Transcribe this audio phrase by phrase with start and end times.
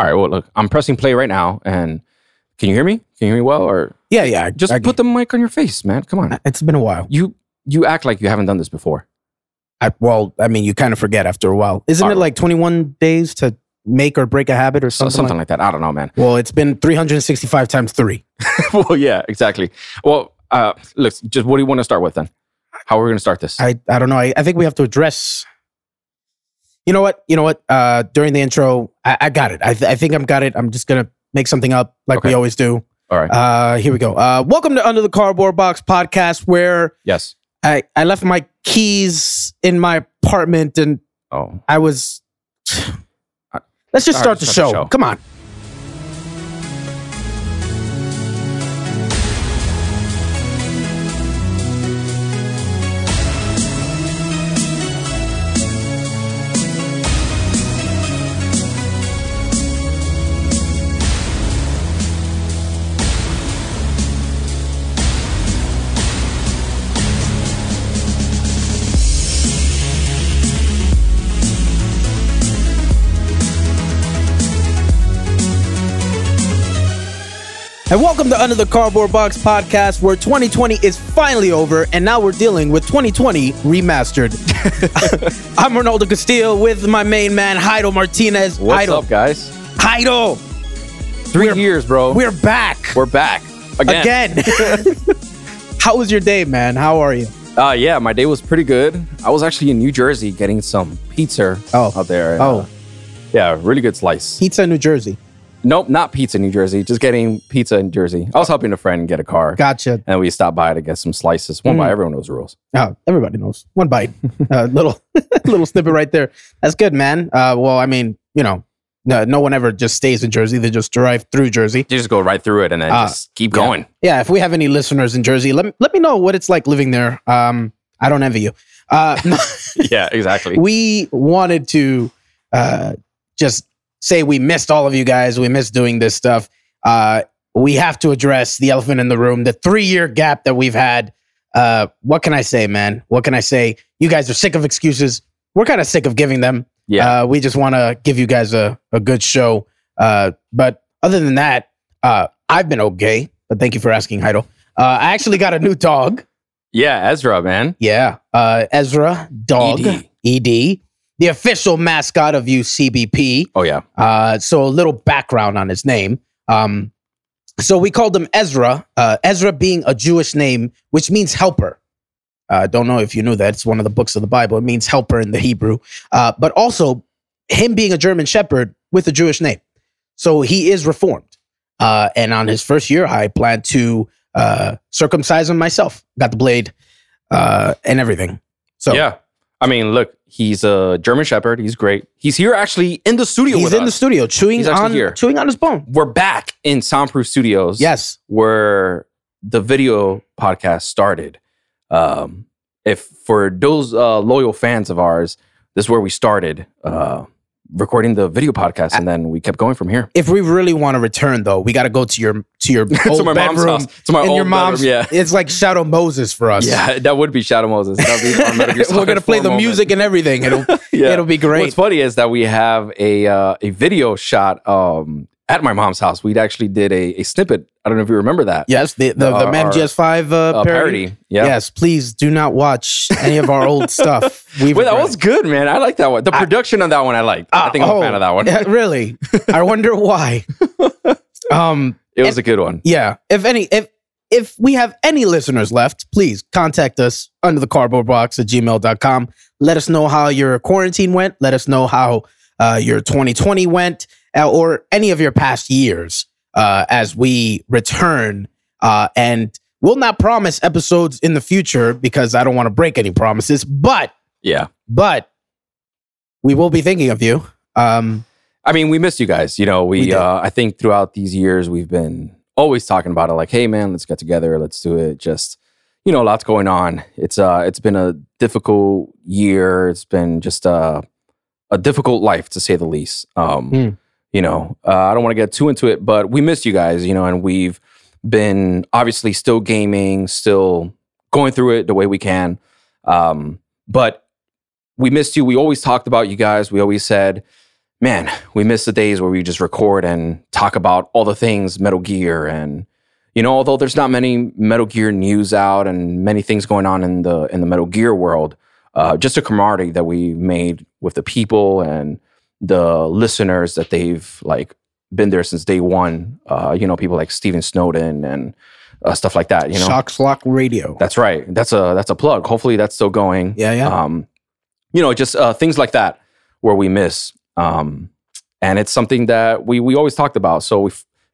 [0.00, 0.14] All right.
[0.14, 2.00] Well, look, I'm pressing play right now, and
[2.58, 2.96] can you hear me?
[2.98, 3.62] Can you hear me well?
[3.62, 4.46] Or Yeah, yeah.
[4.46, 6.02] I- just I- put the mic on your face, man.
[6.04, 6.38] Come on.
[6.44, 7.06] It's been a while.
[7.10, 7.34] You
[7.66, 9.06] you act like you haven't done this before.
[9.82, 11.84] I, well, I mean, you kind of forget after a while.
[11.86, 12.20] Isn't All it right.
[12.20, 15.16] like 21 days to make or break a habit or So, something?
[15.16, 15.60] something like- like that.
[15.60, 16.10] I don't know, man.
[16.16, 18.24] well, it's been 365 times three.
[18.74, 19.70] well, yeah, exactly.
[20.04, 22.28] Well, uh, look, just what do you want to start with then?
[22.86, 23.60] How are we going to start this?
[23.60, 24.18] I, I don't know.
[24.18, 25.44] I, I think we have to address.
[26.86, 27.24] You know what?
[27.28, 27.62] You know what?
[27.68, 29.60] Uh, during the intro, I, I got it.
[29.62, 30.54] I, th- I think I've got it.
[30.56, 32.84] I'm just gonna make something up like we always do.
[33.10, 33.30] All right.
[33.30, 34.14] Uh, here we go.
[34.14, 37.34] Uh, welcome to Under the Cardboard Box podcast, where yes.
[37.62, 41.00] I, I left my keys in my apartment and
[41.32, 42.22] Oh, I was.
[43.92, 44.72] Let's just All start the start show.
[44.72, 44.84] the show.
[44.86, 45.18] Come on.
[77.90, 82.20] And welcome to Under the Cardboard Box podcast, where 2020 is finally over, and now
[82.20, 84.30] we're dealing with 2020 remastered.
[85.58, 88.60] I'm Ronaldo Castillo with my main man, Heido Martinez.
[88.60, 89.02] what's Heido.
[89.02, 89.50] up, guys?
[89.76, 90.36] Heido,
[91.32, 92.12] 3 We're- years, bro.
[92.12, 93.42] we're back We're back
[93.80, 94.38] again.
[94.38, 94.84] again.
[95.80, 96.76] How was your day, man?
[96.76, 97.26] How are you?
[97.58, 99.04] Uh, yeah, my day was pretty good.
[99.24, 101.92] I was actually in New Jersey getting some pizza Oh.
[101.96, 102.34] out there.
[102.34, 102.58] and, Oh.
[102.60, 102.66] uh,
[103.32, 104.38] yeah, really good slice.
[104.38, 105.16] Pizza, New Jersey.
[105.62, 106.82] Nope, not pizza in New Jersey.
[106.82, 108.28] Just getting pizza in Jersey.
[108.34, 110.02] I was helping a friend get a car, Gotcha.
[110.06, 111.62] and we stopped by to get some slices.
[111.62, 111.78] One Mm.
[111.78, 112.56] by everyone knows the rules.
[112.74, 113.66] Oh, everybody knows.
[113.74, 114.10] One bite.
[114.50, 115.00] uh, little
[115.44, 116.30] little snippet right there.
[116.62, 117.28] That's good, man.
[117.32, 118.64] Uh, well, I mean, you know,
[119.04, 120.56] no, no one ever just stays in Jersey.
[120.58, 121.80] They just drive through Jersey.
[121.80, 123.56] You just go right through it and then Ah, just keep yeah.
[123.66, 123.86] going.
[124.02, 126.48] Yeah, if we have any listeners in Jersey, let me, let me know what it's
[126.48, 127.20] like living there.
[127.26, 128.52] Um, I don't envy you.
[128.90, 129.20] Uh,
[129.90, 130.58] yeah, exactly.
[130.58, 132.10] we wanted to
[132.52, 132.94] uh,
[133.38, 133.66] just
[134.00, 135.38] say we missed all of you guys.
[135.38, 136.48] We missed doing this stuff.
[136.84, 137.22] Uh,
[137.54, 140.74] we have to address the elephant in the room, the three year gap that we've
[140.74, 141.12] had.
[141.54, 143.02] Uh, what can I say, man?
[143.08, 143.76] What can I say?
[143.98, 145.22] You guys are sick of excuses.
[145.54, 146.64] We're kind of sick of giving them.
[146.86, 147.22] yeah.
[147.22, 149.66] Uh, we just want to give you guys a, a good show.
[149.98, 151.70] Uh, but other than that,
[152.04, 153.28] uh, I've been okay.
[153.48, 154.44] But thank you for asking, Heido.
[154.78, 156.24] Uh, I actually got a new dog.
[156.72, 157.74] yeah, Ezra, man.
[157.80, 158.18] Yeah.
[158.32, 160.08] Uh, Ezra, dog, ED.
[160.24, 160.78] ED,
[161.20, 163.44] the official mascot of UCBP.
[163.54, 163.82] Oh, yeah.
[163.96, 166.18] Uh, so a little background on his name.
[166.48, 166.92] Um,
[167.60, 168.86] so we called him Ezra.
[168.96, 171.78] Uh, Ezra being a Jewish name, which means helper.
[172.48, 173.50] I uh, don't know if you knew that.
[173.50, 174.56] It's one of the books of the Bible.
[174.56, 175.78] It means helper in the Hebrew.
[176.10, 177.04] Uh, but also
[177.48, 179.60] him being a German shepherd with a Jewish name.
[180.16, 181.36] So he is reformed.
[181.78, 186.02] Uh, and on his first year, I plan to uh, circumcise him myself.
[186.18, 186.72] Got the blade
[187.30, 188.40] uh, and everything.
[188.78, 189.16] So yeah.
[189.60, 191.58] I mean, look, he's a German Shepherd.
[191.58, 192.06] He's great.
[192.16, 195.10] He's here actually in the studio he's in the studio chewing He's actually on here.
[195.12, 195.84] chewing on his bone.
[195.86, 197.80] We're back in Soundproof Studios.
[197.80, 198.18] Yes.
[198.26, 199.06] where
[199.42, 201.38] the video podcast started.
[201.90, 202.46] Um,
[202.84, 205.36] if for those uh, loyal fans of ours,
[205.74, 207.24] this is where we started uh,
[207.74, 210.10] recording the video podcast, and then we kept going from here.
[210.14, 212.82] if we really want to return though, we got to go to your to your
[213.08, 213.80] old to my mom's bedroom.
[213.80, 214.02] house.
[214.04, 215.20] To my old your mom's, bedroom, yeah.
[215.20, 216.66] it's like Shadow Moses for us.
[216.66, 217.98] Yeah, that would be Shadow Moses.
[217.98, 219.62] Be We're gonna play the moment.
[219.62, 220.44] music and everything.
[220.44, 221.12] It'll Yeah.
[221.12, 221.62] it'll be great.
[221.62, 225.98] What's funny is that we have a uh, a video shot um, at my mom's
[225.98, 226.22] house.
[226.22, 227.68] We actually did a, a snippet.
[227.84, 228.66] I don't know if you remember that.
[228.68, 231.06] yes, the the, the Our- Man our, GS5 uh, Uh, parody.
[231.06, 231.16] parody.
[231.28, 231.46] Yeah.
[231.46, 234.46] Yes, please do not watch any of our old stuff.
[234.60, 235.68] Wait, that was good, man.
[235.68, 236.24] I like that one.
[236.24, 237.50] The production on that one, I liked.
[237.52, 238.46] I think I'm oh, a fan of that one.
[238.46, 239.16] yeah, really?
[239.48, 240.44] I wonder why.
[241.52, 242.80] um, It was a good one.
[242.84, 243.16] yeah.
[243.28, 243.88] If any, if
[244.30, 249.28] if we have any listeners left, please contact us under the cardboard box at gmail.com.
[249.58, 251.34] Let us know how your quarantine went.
[251.40, 252.22] Let us know how
[252.60, 258.48] uh, your 2020 went uh, or any of your past years uh, as we return.
[258.82, 262.98] Uh, and we'll not promise episodes in the future because I don't want to break
[262.98, 264.12] any promises, but,
[264.42, 264.68] Yeah.
[264.88, 265.30] but
[266.42, 267.44] we will be thinking of you.
[267.76, 268.24] Um,
[268.64, 269.58] I mean, we missed you guys.
[269.58, 273.30] You know, we, We uh, I think throughout these years, we've been always talking about
[273.30, 274.58] it like, hey, man, let's get together.
[274.58, 275.18] Let's do it.
[275.18, 275.58] Just,
[276.04, 277.02] you know, lots going on.
[277.16, 279.88] It's, uh, it's been a difficult year.
[279.88, 281.02] It's been just, uh,
[281.70, 283.26] a difficult life to say the least.
[283.36, 283.98] Um, Mm.
[284.32, 286.72] You know, uh, I don't want to get too into it, but we missed you
[286.72, 287.80] guys, you know, and we've
[288.28, 290.94] been obviously still gaming, still
[291.32, 292.58] going through it the way we can.
[293.04, 294.26] Um, but
[294.96, 295.44] we missed you.
[295.44, 296.70] We always talked about you guys.
[296.70, 297.42] We always said,
[298.00, 301.80] man, we miss the days where we just record and talk about all the things
[301.80, 302.86] Metal Gear and
[303.34, 307.04] you know, although there's not many Metal Gear news out and many things going on
[307.04, 308.56] in the in the Metal Gear world,
[308.94, 312.18] uh, just a camaraderie that we made with the people and
[312.60, 314.74] the listeners that they've like
[315.14, 316.40] been there since day one.
[316.46, 318.54] Uh, you know, people like Steven Snowden and
[319.04, 319.68] uh, stuff like that.
[319.72, 320.96] You know, Shock Slock Radio.
[320.98, 321.52] that's right.
[321.52, 322.46] That's a that's a plug.
[322.46, 323.54] Hopefully, that's still going.
[323.56, 323.88] yeah, yeah.
[323.88, 324.26] Um,
[324.92, 326.20] you know, just uh, things like that
[326.60, 327.32] where we miss.
[327.56, 328.10] Um,
[328.62, 330.62] and it's something that we we always talked about.
[330.62, 330.90] So we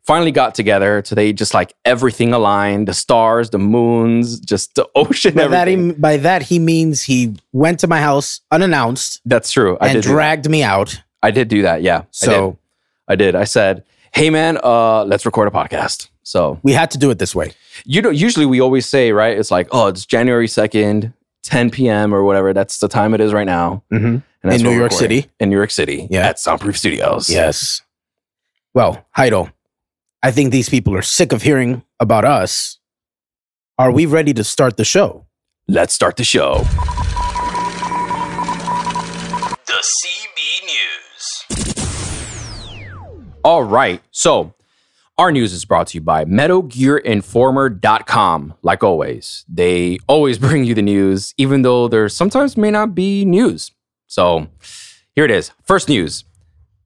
[0.06, 1.32] finally got together today.
[1.32, 5.34] Just like everything aligned, the stars, the moons, just the ocean.
[5.34, 9.76] by that, he, by that he means he went to my house unannounced That's true.
[9.81, 10.02] I and did.
[10.02, 10.14] do that.
[10.14, 11.02] dragged me out.
[11.22, 11.82] I did do that.
[11.82, 11.98] Yeah.
[11.98, 12.06] I did.
[12.14, 12.58] So
[13.08, 13.34] I did.
[13.34, 13.84] I said,
[14.14, 17.52] "Hey, man, uh, let's record a podcast." So we had to do it this way.
[17.84, 19.38] you know, usually we always say, right?
[19.38, 21.12] It's like, oh, it's January second,
[21.44, 22.12] 10 p.m.
[22.12, 22.52] or whatever.
[22.52, 23.84] That's the time it is right now.
[23.92, 24.06] Mm-hmm.
[24.06, 24.90] And that's In New York.
[24.92, 25.26] City.
[25.38, 26.08] In New York City.
[26.10, 26.26] Yeah.
[26.28, 27.30] At Soundproof Studios.
[27.30, 27.82] Yes.
[28.74, 29.52] Well, Heido,
[30.22, 32.78] I think these people are sick of hearing about us.
[33.78, 35.26] Are we ready to start the show?
[35.68, 36.64] Let's start the show.
[39.66, 40.15] The CB
[43.46, 44.02] All right.
[44.10, 44.52] So,
[45.19, 48.54] our news is brought to you by MetalGearInformer.com.
[48.62, 53.25] Like always, they always bring you the news, even though there sometimes may not be
[53.25, 53.70] news.
[54.08, 54.48] So,
[55.14, 55.52] here it is.
[55.62, 56.25] First news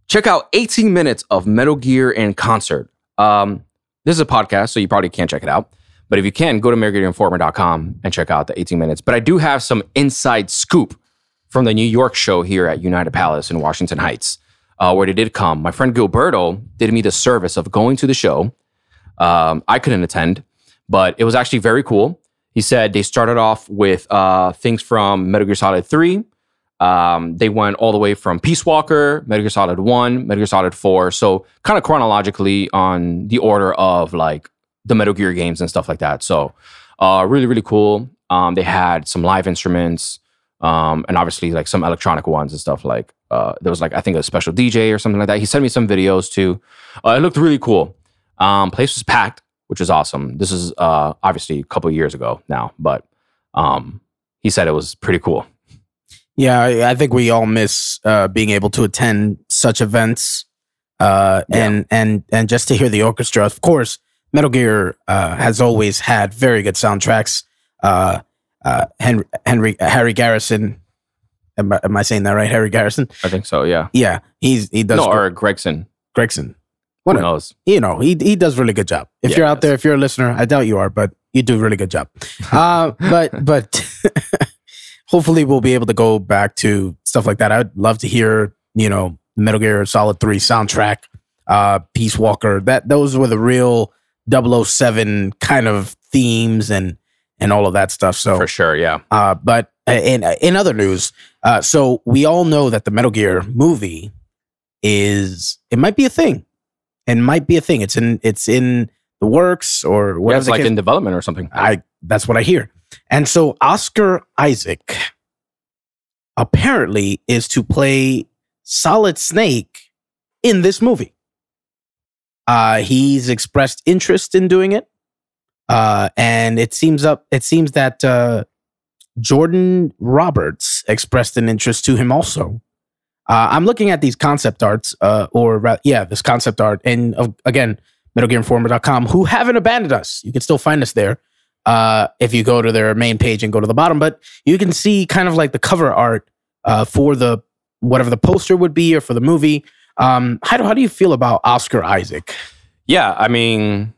[0.07, 2.91] check out 18 minutes of Metal Gear in concert.
[3.17, 3.65] Um,
[4.05, 5.73] this is a podcast, so you probably can't check it out.
[6.11, 9.01] But if you can, go to MetalGearInformer.com and check out the 18 minutes.
[9.01, 11.01] But I do have some inside scoop
[11.49, 14.37] from the New York show here at United Palace in Washington Heights
[14.81, 15.63] uh, where they did come.
[15.63, 18.53] My friend Gilberto did me the service of going to the show.
[19.19, 20.43] Um, I couldn't attend,
[20.89, 22.21] but it was actually very cool.
[22.53, 26.25] He said they started off with uh, things from Metal Gear Solid 3.
[26.81, 30.47] Um, they went all the way from Peace Walker, Metal Gear Solid 1, Metal Gear
[30.47, 31.11] Solid 4.
[31.11, 34.51] So, kind of chronologically on the order of like
[34.87, 36.23] the Metal Gear games and stuff like that.
[36.23, 36.55] So,
[36.99, 38.09] uh, really, really cool.
[38.31, 40.21] Um, they had some live instruments
[40.61, 44.01] um, and obviously like some electronic ones and stuff like uh, there was like I
[44.01, 45.39] think a special DJ or something like that.
[45.39, 46.61] He sent me some videos too.
[47.05, 47.97] Uh, it looked really cool.
[48.39, 50.39] Um, place was packed, which is awesome.
[50.39, 53.07] This is uh, obviously a couple of years ago now, but
[53.55, 54.01] um,
[54.41, 55.47] he said it was pretty cool.
[56.37, 60.47] Yeah, I, I think we all miss uh, being able to attend such events,
[60.99, 61.57] uh, Yeah.
[61.67, 63.45] and and and just to hear the orchestra.
[63.45, 63.99] Of course,
[64.33, 67.45] Metal Gear uh, has always had very good soundtracks.
[67.83, 68.21] Uh,
[68.65, 70.81] uh, Henry, Henry Harry Garrison.
[71.61, 72.51] Am I, am I saying that right?
[72.51, 73.09] Harry Garrison.
[73.25, 73.63] I think so.
[73.63, 73.89] Yeah.
[73.93, 74.97] Yeah, he's he does.
[74.99, 75.87] no, gr- or Gregson.
[76.15, 76.49] Gregson.
[77.05, 77.55] Who What a- knows?
[77.67, 79.09] you know, he he does really good job.
[79.23, 81.43] If Yeah, you're out there, if you're a listener, I doubt you are, but you
[81.43, 82.09] do a really good job.
[82.53, 83.87] Uh, but but
[85.09, 87.53] hopefully we'll be able to go back to stuff like that.
[87.53, 90.99] I'd love to hear, you know, Metal Gear Solid 3 soundtrack,
[91.47, 92.61] uh, Peace Walker.
[92.61, 93.93] That those were the real
[94.31, 96.97] 007 kind of themes and
[97.39, 98.17] and all of that stuff.
[98.17, 98.77] So For sure.
[98.77, 99.01] Yeah.
[99.11, 101.13] uh, but in in other news,
[101.43, 104.13] uh, so we all know that the Metal Gear movie
[104.83, 106.45] is it might be a thing,
[107.07, 107.81] it might be a thing.
[107.81, 108.91] It's in it's in
[109.21, 111.49] the works or yeah it's like case- in development or something.
[111.53, 112.71] I that's what I hear.
[113.11, 114.97] And so Oscar Isaac
[116.37, 118.27] apparently is to play
[118.63, 119.91] Solid Snake
[120.43, 121.15] in this movie.
[122.47, 124.89] Uh, he's expressed interest in doing it.
[125.69, 128.45] Uh, and it seems up it seems that uh,
[129.21, 132.61] Jordan Roberts expressed an interest to him also.
[133.29, 137.29] Uh, I'm looking at these concept arts, uh, or yeah, this concept art, and uh,
[137.45, 137.79] again,
[138.19, 140.21] MetalGearInformer.com, who haven't abandoned us.
[140.25, 141.21] You can still find us there
[141.67, 143.99] uh, if you go to their main page and go to the bottom.
[143.99, 146.29] But you can see kind of like the cover art
[146.65, 147.39] uh, for the
[147.81, 149.65] whatever the poster would be or for the movie.
[149.97, 152.35] Um, how do how do you feel about Oscar Isaac?
[152.87, 153.95] Yeah, I mean,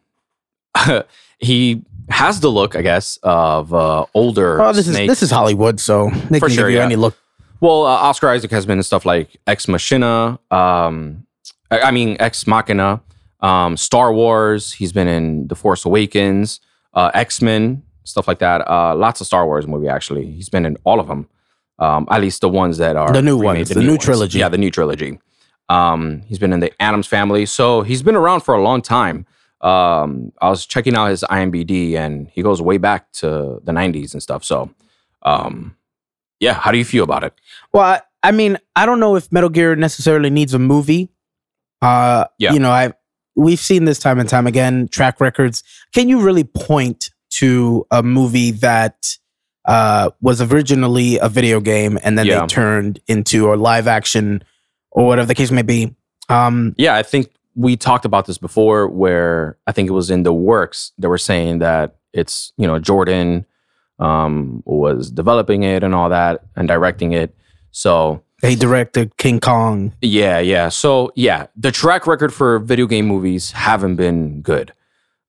[1.39, 4.61] he has the look, I guess, of uh, older.
[4.61, 5.03] Oh, this Snake.
[5.03, 6.85] is this is Hollywood, so they For can sure, give you yeah.
[6.85, 7.17] any look.
[7.61, 10.39] Well, uh, Oscar Isaac has been in stuff like Ex Machina.
[10.51, 11.27] Um,
[11.71, 13.01] I, I mean, Ex Machina,
[13.41, 14.73] um, Star Wars.
[14.73, 16.61] He's been in The Force Awakens,
[16.95, 18.69] uh, X Men, stuff like that.
[18.69, 20.31] Uh, lots of Star Wars movie actually.
[20.31, 21.29] He's been in all of them.
[21.79, 24.05] Um, at least the ones that are The new ones, the new ones.
[24.05, 24.39] trilogy.
[24.39, 25.19] Yeah, the new trilogy.
[25.69, 29.25] Um, he's been in the Addams Family, so he's been around for a long time.
[29.63, 34.13] Um, I was checking out his IMBD, and he goes way back to the '90s
[34.13, 34.45] and stuff.
[34.45, 34.71] So,
[35.23, 35.77] um,
[36.41, 37.33] yeah, how do you feel about it?
[37.73, 41.11] Well, I, I mean, I don't know if Metal Gear necessarily needs a movie.
[41.81, 42.53] Uh, Yeah.
[42.53, 42.93] you know, I
[43.35, 44.89] we've seen this time and time again.
[44.89, 45.63] Track records.
[45.95, 49.17] Can you really point to a movie that
[49.65, 52.41] uh, was originally a video game and then Yeah.
[52.41, 54.43] they turned into a live action
[54.91, 55.95] or whatever the case may be.
[56.29, 60.23] Um, Yeah, I think we talked about this before where I think it was in
[60.23, 60.93] the works.
[60.99, 63.47] They were saying that it's, you know, Jordan
[63.99, 67.35] um, was developing it and all that and directing it.
[67.71, 69.95] So, they directed King Kong.
[70.01, 70.69] yeah, yeah.
[70.69, 74.73] So, yeah, the track record for video game movies haven't been good,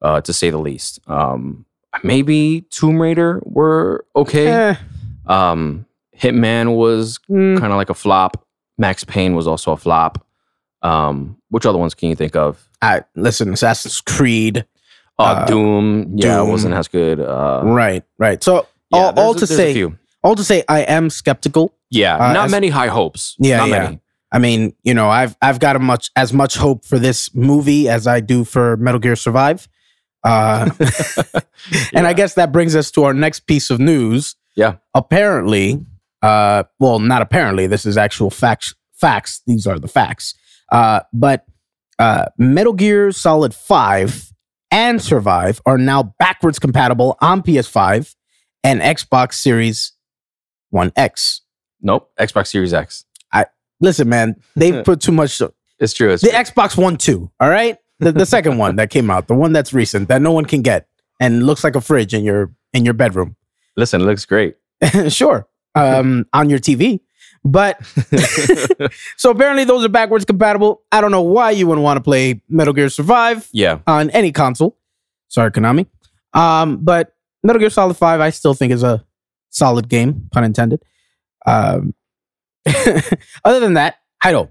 [0.01, 0.99] uh, to say the least.
[1.07, 1.65] Um,
[2.03, 4.47] maybe Tomb Raider were okay.
[4.47, 4.75] Eh,
[5.27, 5.85] Um,
[6.17, 8.45] Hitman was mm, kind of like a flop.
[8.77, 10.25] Max Payne was also a flop.
[10.81, 12.67] Um, which other ones can you think of?
[12.81, 14.65] I, listen, Assassin's Creed.
[15.19, 16.49] Uh, Uh, Doom, yeah, Doom.
[16.49, 17.19] wasn't as good.
[17.19, 18.43] Uh, Right, right.
[18.43, 19.85] So yeah, all, all a- to say,
[20.23, 21.73] all to say, I am skeptical.
[21.91, 23.35] yeah, uh, not as- many high hopes.
[23.39, 23.79] Yeah, not yeah.
[23.83, 23.99] many.
[24.31, 27.87] I mean, you know, I've I've got a much as much hope for this movie
[27.87, 29.67] as I do for Metal Gear Survive.
[30.23, 30.69] Uh,
[31.93, 34.35] and I guess that brings us to our next piece of news.
[34.55, 34.75] Yeah.
[34.95, 35.85] Apparently,
[36.23, 37.67] uh, well, not apparently.
[37.67, 38.73] This is actual facts.
[38.93, 39.41] Facts.
[39.45, 40.33] These are the facts.
[40.73, 41.45] Uh, but
[41.99, 44.33] uh, Metal Gear Solid Five
[44.71, 48.15] and Survive are now backwards compatible on PS5
[48.63, 49.93] and Xbox Series
[50.71, 51.41] One X.
[51.81, 52.11] Nope.
[52.19, 53.05] Xbox Series X.
[53.79, 55.41] Listen, man, they've put too much.
[55.79, 56.11] It's true.
[56.11, 56.39] It's The true.
[56.39, 59.73] Xbox One Two, all right, the, the second one that came out, the one that's
[59.73, 60.87] recent that no one can get
[61.19, 63.35] and looks like a fridge in your in your bedroom.
[63.75, 64.55] Listen, it looks great.
[65.09, 67.01] sure, um, on your TV,
[67.43, 67.83] but
[69.17, 70.81] so apparently those are backwards compatible.
[70.91, 73.79] I don't know why you wouldn't want to play Metal Gear Survive yeah.
[73.85, 74.77] on any console.
[75.27, 75.87] Sorry, Konami.
[76.33, 79.05] Um, but Metal Gear Solid Five, I still think is a
[79.49, 80.83] solid game, pun intended.
[81.45, 81.93] Um,
[83.43, 84.49] other than that, Heido,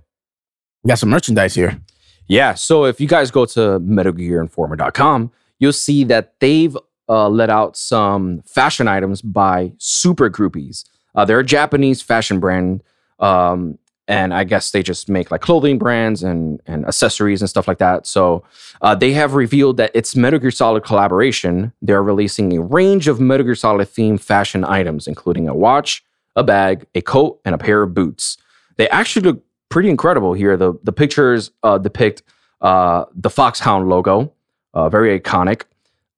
[0.82, 1.80] we got some merchandise here.
[2.28, 2.54] Yeah.
[2.54, 6.76] So if you guys go to MetalGearInformer.com, you'll see that they've
[7.08, 10.84] uh, let out some fashion items by Super Groupies.
[11.14, 12.82] Uh, they're a Japanese fashion brand.
[13.18, 13.78] Um,
[14.08, 17.78] and I guess they just make like clothing brands and, and accessories and stuff like
[17.78, 18.06] that.
[18.06, 18.44] So
[18.80, 21.72] uh, they have revealed that it's Metal Gear Solid collaboration.
[21.80, 26.04] They're releasing a range of Metal Gear Solid themed fashion items, including a watch,
[26.34, 28.36] a bag, a coat, and a pair of boots.
[28.76, 30.56] They actually look pretty incredible here.
[30.56, 32.22] The the pictures uh, depict
[32.60, 34.32] uh, the Foxhound logo,
[34.74, 35.62] uh, very iconic,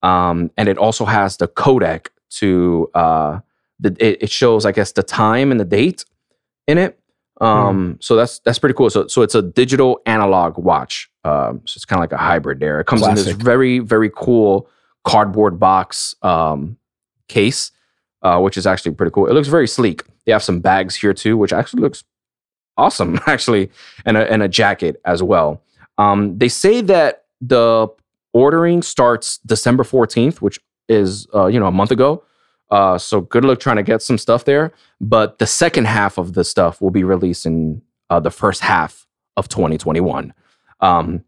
[0.02, 3.40] um, and it also has the codec to uh,
[3.80, 3.96] the.
[3.98, 6.04] It, it shows, I guess, the time and the date
[6.66, 6.98] in it.
[7.40, 8.90] Um, So that's that's pretty cool.
[8.90, 11.10] So so it's a digital analog watch.
[11.24, 12.80] Um, so it's kind of like a hybrid there.
[12.80, 14.68] It comes in this very very cool
[15.04, 16.76] cardboard box um,
[17.28, 17.72] case,
[18.22, 19.26] uh, which is actually pretty cool.
[19.26, 20.02] It looks very sleek.
[20.24, 22.04] They have some bags here too, which actually looks
[22.76, 23.70] awesome, actually,
[24.06, 25.60] and a, and a jacket as well.
[25.98, 27.88] Um, they say that the
[28.32, 32.22] ordering starts December 14th, which is, uh, you know, a month ago.
[32.71, 34.73] Uh, so good luck trying to get some stuff there.
[35.00, 39.06] But the second half of the stuff will be released in uh, the first half
[39.37, 40.33] of 2021.
[40.80, 41.25] Um,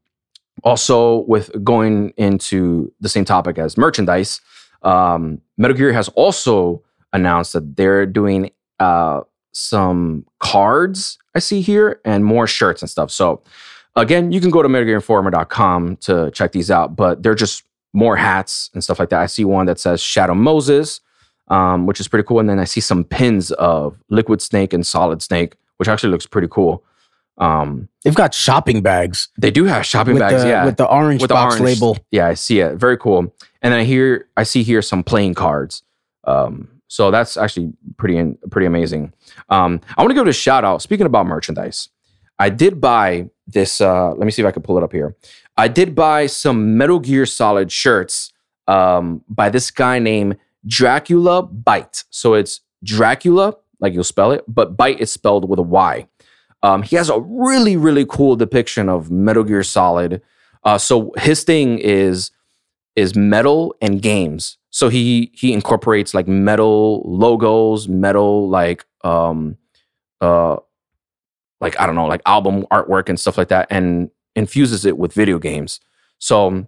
[0.65, 4.41] also, with going into the same topic as merchandise,
[4.83, 8.51] um, Metal Gear has also announced that they're doing
[8.81, 9.21] uh,
[9.53, 13.11] some cards I see here and more shirts and stuff.
[13.11, 13.43] So
[13.95, 17.63] again, you can go to MetalGearInformer.com to check these out, but they're just
[17.93, 19.21] more hats and stuff like that.
[19.21, 21.01] I see one that says Shadow Moses,
[21.49, 22.41] um, which is pretty cool.
[22.41, 26.27] And then I see some pins of Liquid Snake and Solid Snake, which actually looks
[26.27, 26.85] pretty cool.
[27.39, 30.65] Um, They've got shopping bags they do have shopping with bags, the yeah.
[30.65, 31.99] with the orange With the box orange- label.
[32.11, 32.77] Yeah, I see it.
[32.77, 33.19] Very cool.
[33.63, 35.83] And then I hear I see here some playing cards.
[36.25, 39.13] Um, so that's actually pretty in, pretty amazing.
[39.49, 40.83] Um, I want to give it a shout out.
[40.83, 41.89] Speaking about merchandise,
[42.39, 43.81] I did buy this.
[43.81, 45.17] Uh, let me see if I can pull it up here.
[45.57, 48.33] I did buy some Metal Gear Solid shirts
[48.67, 50.37] um, by this guy named
[50.67, 52.05] Dracula Byte.
[52.11, 56.07] So it's Dracula, like you'll spell it, but Bite is spelled with a Y.
[56.63, 60.23] Um, he has a really really cool depiction of Metal Gear Solid.
[60.65, 62.31] Uh, so his thing is
[62.97, 64.59] is metal and games.
[64.71, 69.57] So he he incorporates like metal logos, metal like um
[70.21, 70.57] uh
[71.61, 75.13] like I don't know, like album artwork and stuff like that and infuses it with
[75.13, 75.81] video games.
[76.19, 76.67] So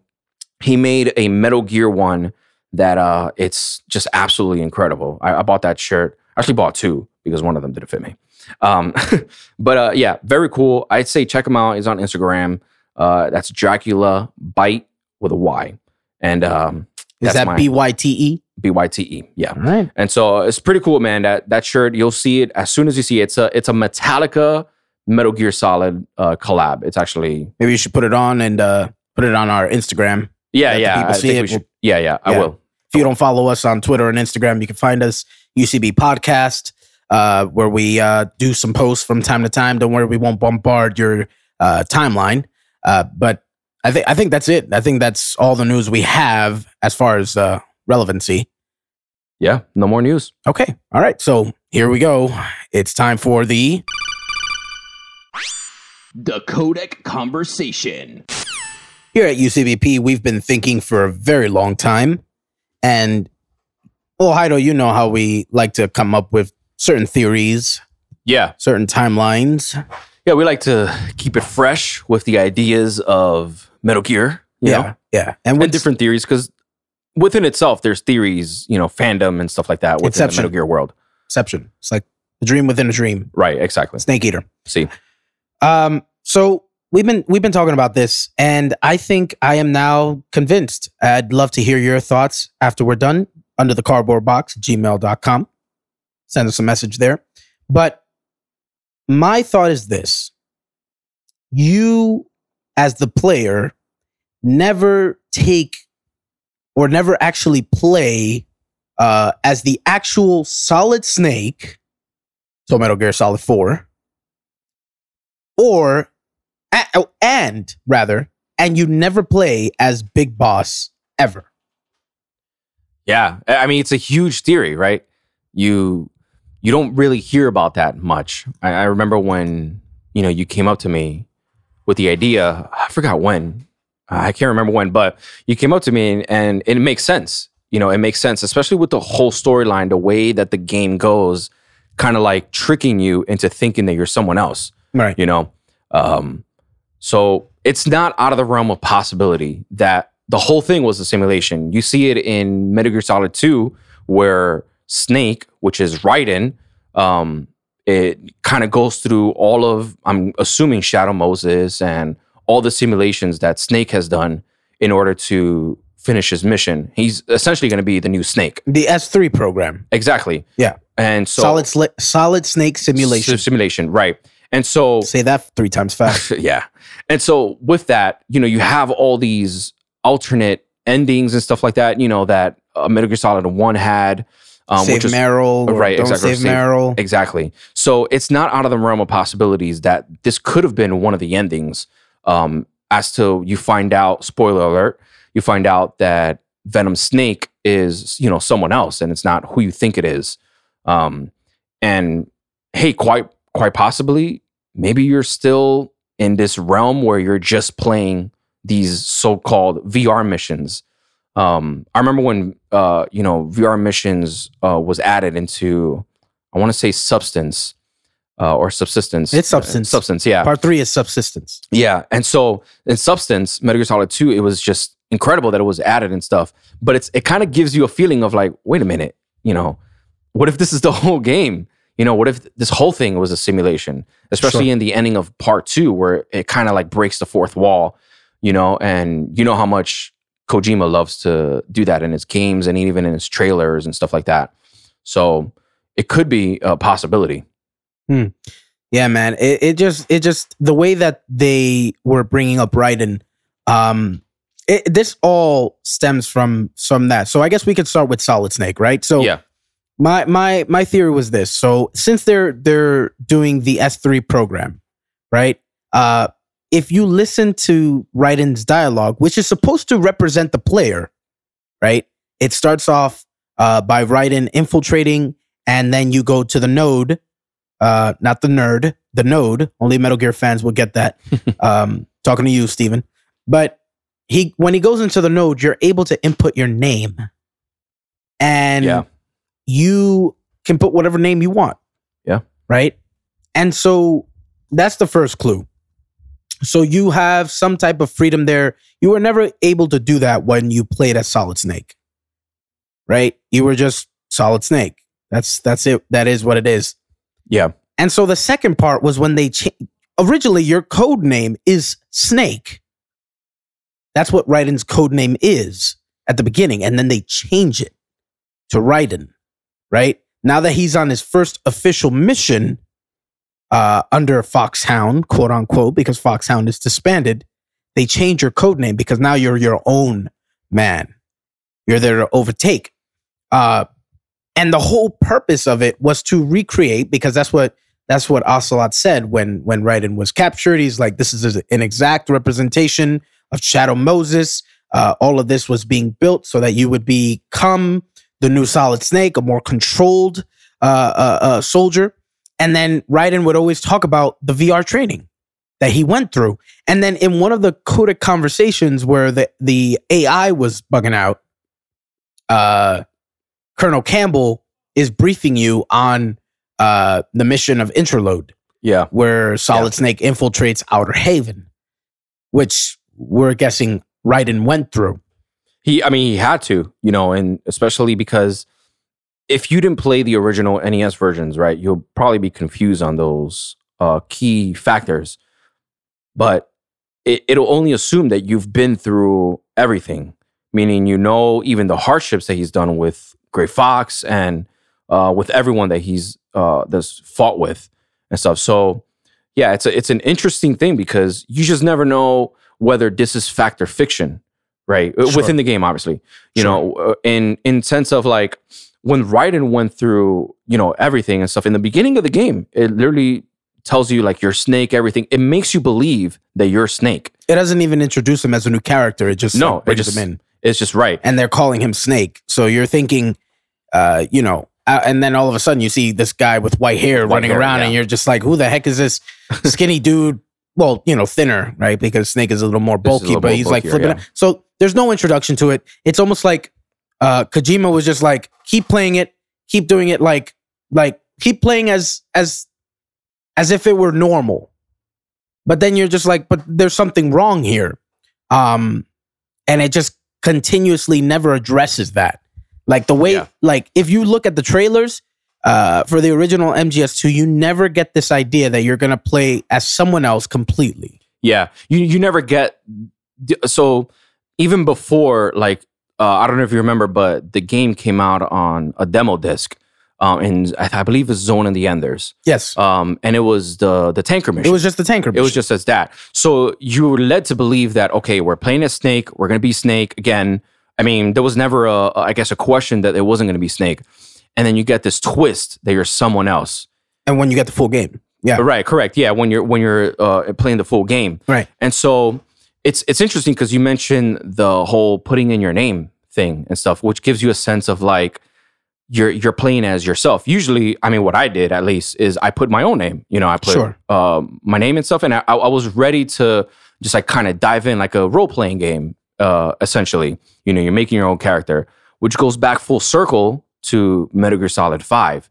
[0.60, 2.32] he made a Metal Gear one
[2.72, 5.18] that uh it's just absolutely incredible.
[5.20, 6.18] I, I bought that shirt.
[6.36, 8.16] I actually bought two because one of them didn't fit me.
[8.60, 8.94] Um
[9.58, 10.86] but uh yeah, very cool.
[10.90, 11.74] I'd say check him out.
[11.74, 12.60] He's on Instagram.
[12.96, 14.84] Uh that's Dracula Byte
[15.20, 15.78] with a Y.
[16.20, 16.86] And um
[17.20, 17.56] Is that.
[17.56, 18.42] B Y T E?
[18.60, 19.30] B Y T E.
[19.36, 19.52] Yeah.
[19.52, 19.90] All right.
[19.96, 21.22] And so it's pretty cool, man.
[21.22, 23.24] That that shirt, you'll see it as soon as you see it.
[23.24, 24.66] It's a it's a Metallica
[25.06, 26.84] Metal Gear Solid uh, collab.
[26.84, 30.28] It's actually Maybe you should put it on and uh, put it on our Instagram.
[30.52, 30.96] Yeah Let the yeah.
[30.96, 31.42] people I see think it.
[31.42, 32.18] we should, yeah yeah.
[32.24, 32.38] I Yeah.
[32.38, 32.60] will.
[32.92, 35.24] If you don't follow us on Twitter and Instagram, you can find us
[35.58, 36.72] UCB Podcast.
[37.10, 39.78] uh, where we uh, do some posts from time to time.
[39.78, 41.26] Don't worry, we won't bombard your
[41.60, 42.44] uh, timeline.
[42.84, 43.44] Uh, but
[43.84, 44.72] I think I think that's it.
[44.72, 48.50] I think that's all the news we have as far as uh, relevancy.
[49.40, 50.32] Yeah, no more news.
[50.46, 51.20] Okay, all right.
[51.20, 52.28] So here we go.
[52.72, 53.82] It's time for the
[56.14, 58.24] The Codec Conversation.
[59.14, 59.98] Here at UCBP.
[59.98, 62.22] We've been thinking for a very long time,
[62.82, 63.28] and
[64.18, 67.80] well, Heido, you know how we like to come up with certain theories,
[68.24, 69.74] Yeah, certain timelines.
[70.26, 74.42] yeah, we like to keep it fresh with the ideas of Metal Gear.
[74.60, 74.94] Yeah, know?
[75.12, 76.50] yeah, and and with different theories because
[77.16, 80.36] within itself, there's theories, you know, fandom and stuff like that within Inception.
[80.36, 80.92] the Metal Gear world.
[81.26, 81.70] Inception.
[81.78, 82.04] It's like
[82.42, 83.30] a dream within a dream.
[83.34, 83.98] Right, exactly.
[84.00, 84.44] Snake Eater.
[84.66, 84.88] See,
[85.60, 90.22] Um, so we've been we've been talking about this, and I think I am now
[90.32, 90.88] convinced.
[91.02, 93.26] I'd love to hear your thoughts after we're done
[93.58, 95.48] under the cardboard box, gmail.com.
[96.26, 97.24] Send us a message there.
[97.68, 98.04] But
[99.08, 100.32] my thought is this
[101.50, 102.26] you,
[102.76, 103.74] as the player,
[104.42, 105.76] never take
[106.74, 108.46] or never actually play
[108.98, 111.78] uh, as the actual Solid Snake,
[112.68, 113.88] so Metal Gear Solid 4,
[115.56, 116.12] or
[116.72, 121.44] a- oh, and rather, and you never play as Big Boss ever.
[123.06, 125.04] yeah, I I mean, it's a huge theory, right?
[125.52, 126.10] You
[126.60, 128.46] you don't really hear about that much.
[128.62, 129.80] I, I remember when
[130.14, 131.26] you know you came up to me
[131.86, 132.68] with the idea.
[132.72, 133.66] I forgot when.
[134.10, 137.50] I can't remember when, but you came up to me and, and it makes sense.
[137.70, 140.96] You know, it makes sense, especially with the whole storyline, the way that the game
[140.96, 141.50] goes,
[141.98, 144.72] kind of like tricking you into thinking that you're someone else.
[144.94, 145.18] Right.
[145.18, 145.52] you know
[145.90, 146.44] um
[146.98, 151.04] so it's not out of the realm of possibility that the whole thing was a
[151.04, 153.74] simulation you see it in metal gear solid 2
[154.06, 156.54] where snake which is raiden
[156.94, 157.46] um
[157.86, 163.38] it kind of goes through all of i'm assuming shadow moses and all the simulations
[163.40, 164.42] that snake has done
[164.80, 168.84] in order to finish his mission he's essentially going to be the new snake The
[168.86, 169.86] S3 program.
[169.92, 170.76] exactly Yeah.
[170.96, 173.32] and so solid sli- solid snake simulation.
[173.32, 174.16] Sim- simulation right
[174.52, 176.30] and so Say that three times fast.
[176.38, 176.64] yeah.
[177.08, 179.72] And so with that, you know, you have all these
[180.04, 184.24] alternate endings and stuff like that, you know, that uh, Metal Gear Solid 1 had.
[184.70, 185.66] Um, save which is Meryl.
[185.70, 186.98] Right, exactly, save save- Meryl.
[186.98, 187.52] exactly.
[187.74, 191.14] So it's not out of the realm of possibilities that this could have been one
[191.14, 191.86] of the endings.
[192.24, 195.00] Um, as to you find out, spoiler alert,
[195.34, 199.60] you find out that Venom Snake is, you know, someone else and it's not who
[199.62, 200.36] you think it is.
[200.84, 201.32] Um,
[201.80, 202.30] and
[202.74, 204.42] hey, quite quite possibly,
[204.74, 208.30] maybe you're still in this realm where you're just playing
[208.64, 210.82] these so-called VR missions.
[211.36, 216.04] Um, I remember when uh, you know VR missions uh, was added into,
[216.52, 217.74] I want to say substance
[218.40, 219.32] uh, or subsistence.
[219.32, 219.88] It's Substance.
[219.88, 221.60] Substance, yeah, Part three is subsistence.
[221.70, 222.04] yeah.
[222.10, 225.80] And so in substance, Metal Gear Solid Two, it was just incredible that it was
[225.80, 226.52] added and stuff.
[226.82, 229.54] But it's it kind of gives you a feeling of like, wait a minute, you
[229.54, 229.78] know,
[230.32, 231.68] what if this is the whole game?
[231.98, 234.06] You know, what if this whole thing was a simulation?
[234.30, 234.72] Especially Sure.
[234.72, 237.98] in the ending of part two, where it kind of like breaks the fourth wall,
[238.40, 240.14] you know, and you know how much
[240.48, 244.12] Kojima loves to do that in his games and even in his trailers and stuff
[244.12, 244.54] like that.
[245.02, 245.52] So
[245.96, 247.44] it could be a possibility.
[248.08, 249.34] Yeah, man.
[249.34, 253.20] It, it just it just the way that they were bringing up Raiden,
[253.66, 254.22] um,
[254.66, 257.28] it, this all stems from from that.
[257.28, 259.04] So I guess we could start with Solid Snake, right?
[259.04, 259.40] So yeah.
[259.98, 261.50] My my my theory was this.
[261.50, 264.80] So since they're they're doing the S3 program,
[265.32, 265.60] right?
[265.92, 266.28] Uh
[266.70, 271.10] if you listen to Raiden's dialogue, which is supposed to represent the player,
[271.82, 272.06] right?
[272.40, 273.24] It starts off
[273.58, 275.34] uh by Raiden infiltrating
[275.66, 277.18] and then you go to the node,
[277.80, 279.70] uh not the nerd, the node.
[279.80, 281.18] Only Metal Gear fans will get that.
[281.60, 283.02] um talking to you, Steven.
[283.46, 283.80] But
[284.28, 287.16] he when he goes into the node, you're able to input your name.
[288.38, 289.04] And Yeah.
[289.68, 291.76] You can put whatever name you want.
[292.24, 292.40] Yeah.
[292.68, 292.98] Right.
[293.54, 294.26] And so
[294.70, 295.68] that's the first clue.
[296.62, 298.76] So you have some type of freedom there.
[299.00, 301.94] You were never able to do that when you played as Solid Snake.
[303.06, 303.38] Right?
[303.50, 305.02] You were just Solid Snake.
[305.30, 306.02] That's that's it.
[306.10, 306.94] That is what it is.
[307.48, 307.72] Yeah.
[307.98, 309.70] And so the second part was when they cha-
[310.18, 312.80] originally your code name is Snake.
[314.14, 317.94] That's what Raiden's code name is at the beginning, and then they change it
[318.70, 319.28] to Raiden.
[319.90, 322.78] Right now that he's on his first official mission
[323.70, 327.44] uh, under Foxhound, quote unquote, because Foxhound is disbanded,
[327.96, 330.30] they change your code name because now you're your own
[330.70, 331.14] man.
[331.86, 332.92] You're there to overtake.
[333.50, 333.86] Uh,
[334.54, 337.76] and the whole purpose of it was to recreate because that's what
[338.08, 340.80] that's what Ocelot said when when Raiden was captured.
[340.80, 343.22] He's like, this is an exact representation
[343.52, 344.62] of Shadow Moses.
[344.92, 348.02] Uh, all of this was being built so that you would become
[348.40, 350.44] the new Solid Snake, a more controlled
[350.80, 352.14] uh, uh, uh, soldier.
[352.58, 355.28] And then Raiden would always talk about the VR training
[355.80, 356.58] that he went through.
[356.88, 361.40] And then in one of the codec conversations where the, the AI was bugging out,
[362.48, 363.04] uh,
[363.76, 366.38] Colonel Campbell is briefing you on
[366.80, 368.50] uh, the mission of Interload,
[368.82, 369.06] Yeah.
[369.10, 371.66] where Solid Snake infiltrates Outer Haven,
[372.50, 375.20] which we're guessing Raiden went through.
[375.88, 378.66] He, I mean, he had to, you know, and especially because
[379.48, 383.74] if you didn't play the original NES versions, right, you'll probably be confused on those
[383.98, 385.38] uh, key factors.
[386.36, 386.70] But
[387.24, 390.34] it, it'll only assume that you've been through everything,
[390.74, 394.66] meaning you know even the hardships that he's done with Gray Fox and
[395.08, 397.88] uh, with everyone that he's uh, that's fought with
[398.30, 398.58] and stuff.
[398.58, 399.04] So
[399.56, 403.48] yeah, it's a, it's an interesting thing because you just never know whether this is
[403.48, 404.42] fact or fiction,
[404.88, 405.14] right?
[405.16, 405.36] Uh, Sure.
[405.42, 406.20] Within the game, obviously,
[406.56, 406.64] you Sure.
[406.64, 408.58] know, uh, in in sense of like
[409.02, 412.66] when Raiden went through, you know, everything and stuff in the beginning of the game,
[412.72, 413.44] it literally
[413.84, 415.26] tells you like you're Snake, everything.
[415.30, 417.30] It makes you believe that you're Snake.
[417.46, 419.28] It doesn't even introduce him as a new character.
[419.28, 420.40] It just No, like, it just- him in.
[420.60, 421.20] It's just right.
[421.22, 422.42] and they're calling him Snake.
[422.48, 423.36] So you're thinking,
[423.92, 426.80] uh, you know, uh, and then all of a sudden you see this guy with
[426.80, 427.84] white hair White running hair, around, yeah.
[427.84, 429.20] and you're just like, who the heck is this
[429.64, 430.40] skinny dude?
[430.78, 431.98] Well, you know, thinner, right?
[431.98, 434.10] Because Snake is a little more This is a bulky, little but he's like flipping.
[434.16, 434.20] yeah.
[434.32, 435.82] So there's no introduction to it.
[436.04, 436.72] It's almost like
[437.20, 439.34] uh, Kojima was just like, keep playing it,
[439.68, 440.54] keep doing it, like,
[440.92, 442.66] like keep playing as as
[443.56, 444.70] as if it were normal.
[445.66, 447.98] But then you're just like, but there's something wrong here.
[448.50, 449.04] Um,
[449.66, 452.40] and it just continuously never addresses that.
[452.86, 453.46] Like the way, Yeah.
[453.62, 455.20] like if you look at the trailers
[455.64, 459.86] uh, for the original MGS2, you never get this idea that you're gonna play as
[459.86, 461.20] someone else completely.
[461.42, 462.80] Yeah, you you never get
[463.66, 464.08] so
[464.58, 465.82] even before like
[466.20, 469.36] uh, I don't know if you remember, but the game came out on a demo
[469.36, 469.76] disc,
[470.18, 473.76] um, and I, I believe it's Zone of the Enders, Yes, um, and it was
[473.76, 474.68] the the tanker mission.
[474.68, 475.30] it was just the tanker.
[475.32, 476.12] It was just as that.
[476.32, 479.36] So you were led to believe that okay, we're playing as Snake.
[479.38, 480.60] We're gonna be Snake again.
[480.98, 483.60] I mean, there was never a, a I guess, a question that it wasn't gonna
[483.60, 484.00] be Snake,
[484.58, 486.86] and then you get this twist that you're someone else.
[487.26, 489.16] and when you get the full game, yeah, Right, correct.
[489.16, 492.40] Yeah, when you're when you're uh, playing the full game, right, and so
[492.84, 497.02] it's it's interesting because you mentioned the whole putting in your name thing and stuff,
[497.02, 498.40] which gives you a sense of like
[499.08, 500.46] you're you're playing as yourself.
[500.46, 503.24] Usually, I mean, what I did at least is I put my own name.
[503.28, 503.96] You know, I put Sure.
[504.08, 506.66] um, my name and stuff, and I, I was ready to
[507.02, 509.14] just like kind of dive in like a role playing game.
[509.40, 511.86] Uh, essentially, you know, you're making your own character,
[512.18, 515.48] which goes back full circle to Metal Gear Solid Five.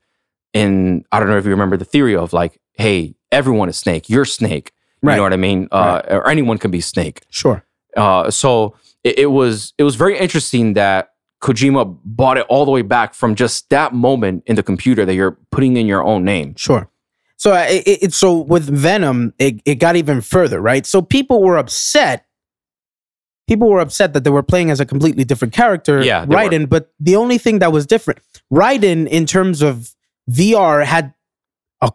[0.54, 4.10] And I don't know if you remember the theory of like, hey, everyone is Snake.
[4.10, 4.72] You're Snake.
[5.04, 5.68] You know what I mean?
[5.72, 7.22] Uh, Or anyone can be Snake.
[7.30, 7.64] sure,
[7.96, 11.12] Uh, so it, it was it was very interesting that
[11.42, 15.14] Kojima bought it all the way back from just that moment in the computer that
[15.14, 16.56] you're putting in your own name.
[16.56, 16.90] sure.
[17.40, 20.84] So it, it, so with Venom, it, it got even further, right?
[20.88, 22.26] So people were upset.
[23.48, 26.42] People were upset that they were playing as a completely different character, Yeah, they were.
[26.42, 26.70] Raiden.
[26.70, 28.20] But the only thing that was different,
[28.52, 29.96] Raiden, in terms of
[30.30, 31.14] VR, had
[31.82, 31.92] a,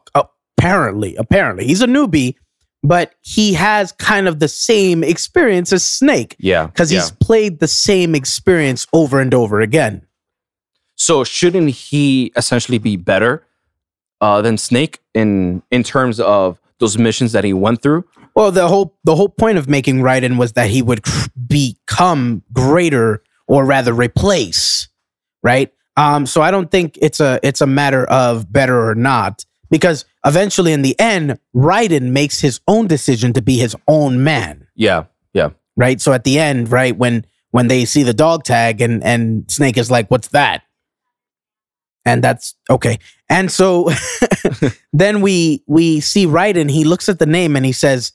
[0.57, 2.37] apparently, apparently, he's a newbie,
[2.83, 7.01] but he has kind of the same experience as Snake Yeah, because yeah.
[7.01, 10.07] he's played the same experience over and over again.
[10.95, 13.45] So shouldn't he essentially be better
[14.21, 18.05] uh, than Snake in in terms of those missions that he went through?
[18.35, 22.43] Well, the whole the whole point of making Raiden was that he would cr- become
[22.53, 24.89] greater, or rather, replace.
[25.43, 25.73] Right.
[25.97, 26.27] Um.
[26.27, 30.73] So I don't think it's a it's a matter of better or not, because eventually,
[30.73, 34.67] in the end, Raiden makes his own decision to be his own man.
[34.75, 36.01] Yeah, yeah, Right.
[36.01, 39.77] So at the end, right when when they see the dog tag and and Snake
[39.77, 40.63] is like, "What's that?"
[42.05, 42.99] And that's okay.
[43.33, 43.91] And so
[44.93, 46.71] then we we see Raiden.
[46.71, 48.13] He looks at the name and he says,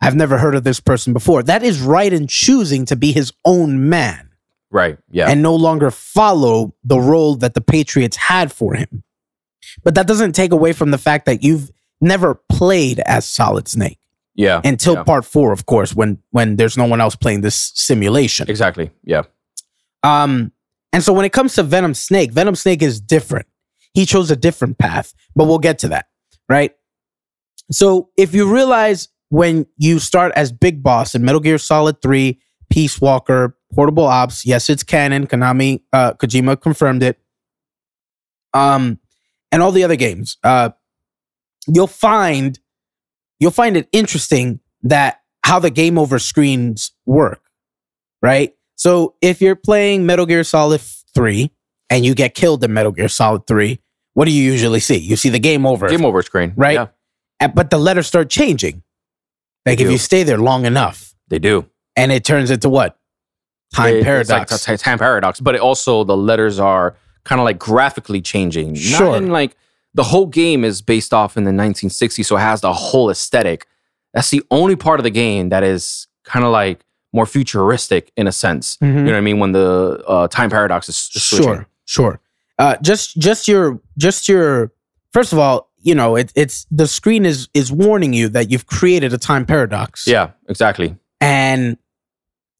[0.00, 3.88] "I've never heard of this person before." That is Raiden choosing to be his own
[3.88, 4.30] man
[4.70, 4.98] right.
[5.10, 9.04] Yeah, and no longer follow the role that the Patriots had for him.
[9.82, 13.98] But that doesn't take away from the fact that you've never played as Solid Snake
[14.34, 14.60] yeah.
[14.64, 15.02] until yeah.
[15.04, 18.48] part four, of course, when when there's no one else playing this simulation.
[18.48, 18.90] exactly.
[19.04, 19.24] Yeah,
[20.02, 20.52] Um,
[20.92, 23.46] and so when it comes to Venom Snake, Venom Snake is different.
[23.94, 26.06] He chose a different path, but we'll get to that,
[26.48, 26.72] right?
[27.70, 32.38] So if you realize when you start as Big Boss in Metal Gear Solid 3,
[32.70, 35.26] Peace Walker, Portable Ops, yes, it's canon.
[35.26, 37.18] Konami, uh, Kojima confirmed it.
[38.52, 38.98] um,
[39.52, 40.70] and all the other games, uh,
[41.68, 42.58] you'll find
[43.38, 47.42] you'll find it interesting that how the game over screens work,
[48.22, 48.54] right?
[48.76, 51.50] So if you're playing Metal Gear Solid 3
[51.90, 53.78] and you get killed in Metal Gear Solid 3,
[54.14, 54.96] what do you usually see?
[54.98, 55.88] You see the game over.
[55.88, 56.52] Game over screen.
[56.56, 56.74] Right?
[56.74, 56.86] Yeah,
[57.40, 58.82] And- but the letters start changing.
[59.66, 59.92] Like if do.
[59.92, 61.66] you stay there long enough they do.
[61.96, 62.98] and it turns into what?
[63.74, 64.68] Time It- it's paradox.
[64.68, 65.40] like t- time paradox.
[65.40, 68.74] But it also the letters are kind of like graphically changing.
[68.74, 69.12] Sure.
[69.12, 69.56] Not in like
[69.94, 73.66] the whole game is based off in the 1960s, so it has the whole aesthetic.
[74.12, 78.26] That's the only part of the game that is kind of like more futuristic in
[78.26, 78.76] a sense.
[78.82, 78.86] Mhm.
[78.88, 79.38] You know what I mean?
[79.38, 81.44] When the uh, time paradox is, is switching.
[81.46, 82.20] Sure, sure.
[82.58, 84.72] Uh, just, just your, just your.
[85.12, 88.66] First of all, you know, it, it's the screen is is warning you that you've
[88.66, 90.06] created a time paradox.
[90.06, 90.96] Yeah, exactly.
[91.20, 91.76] and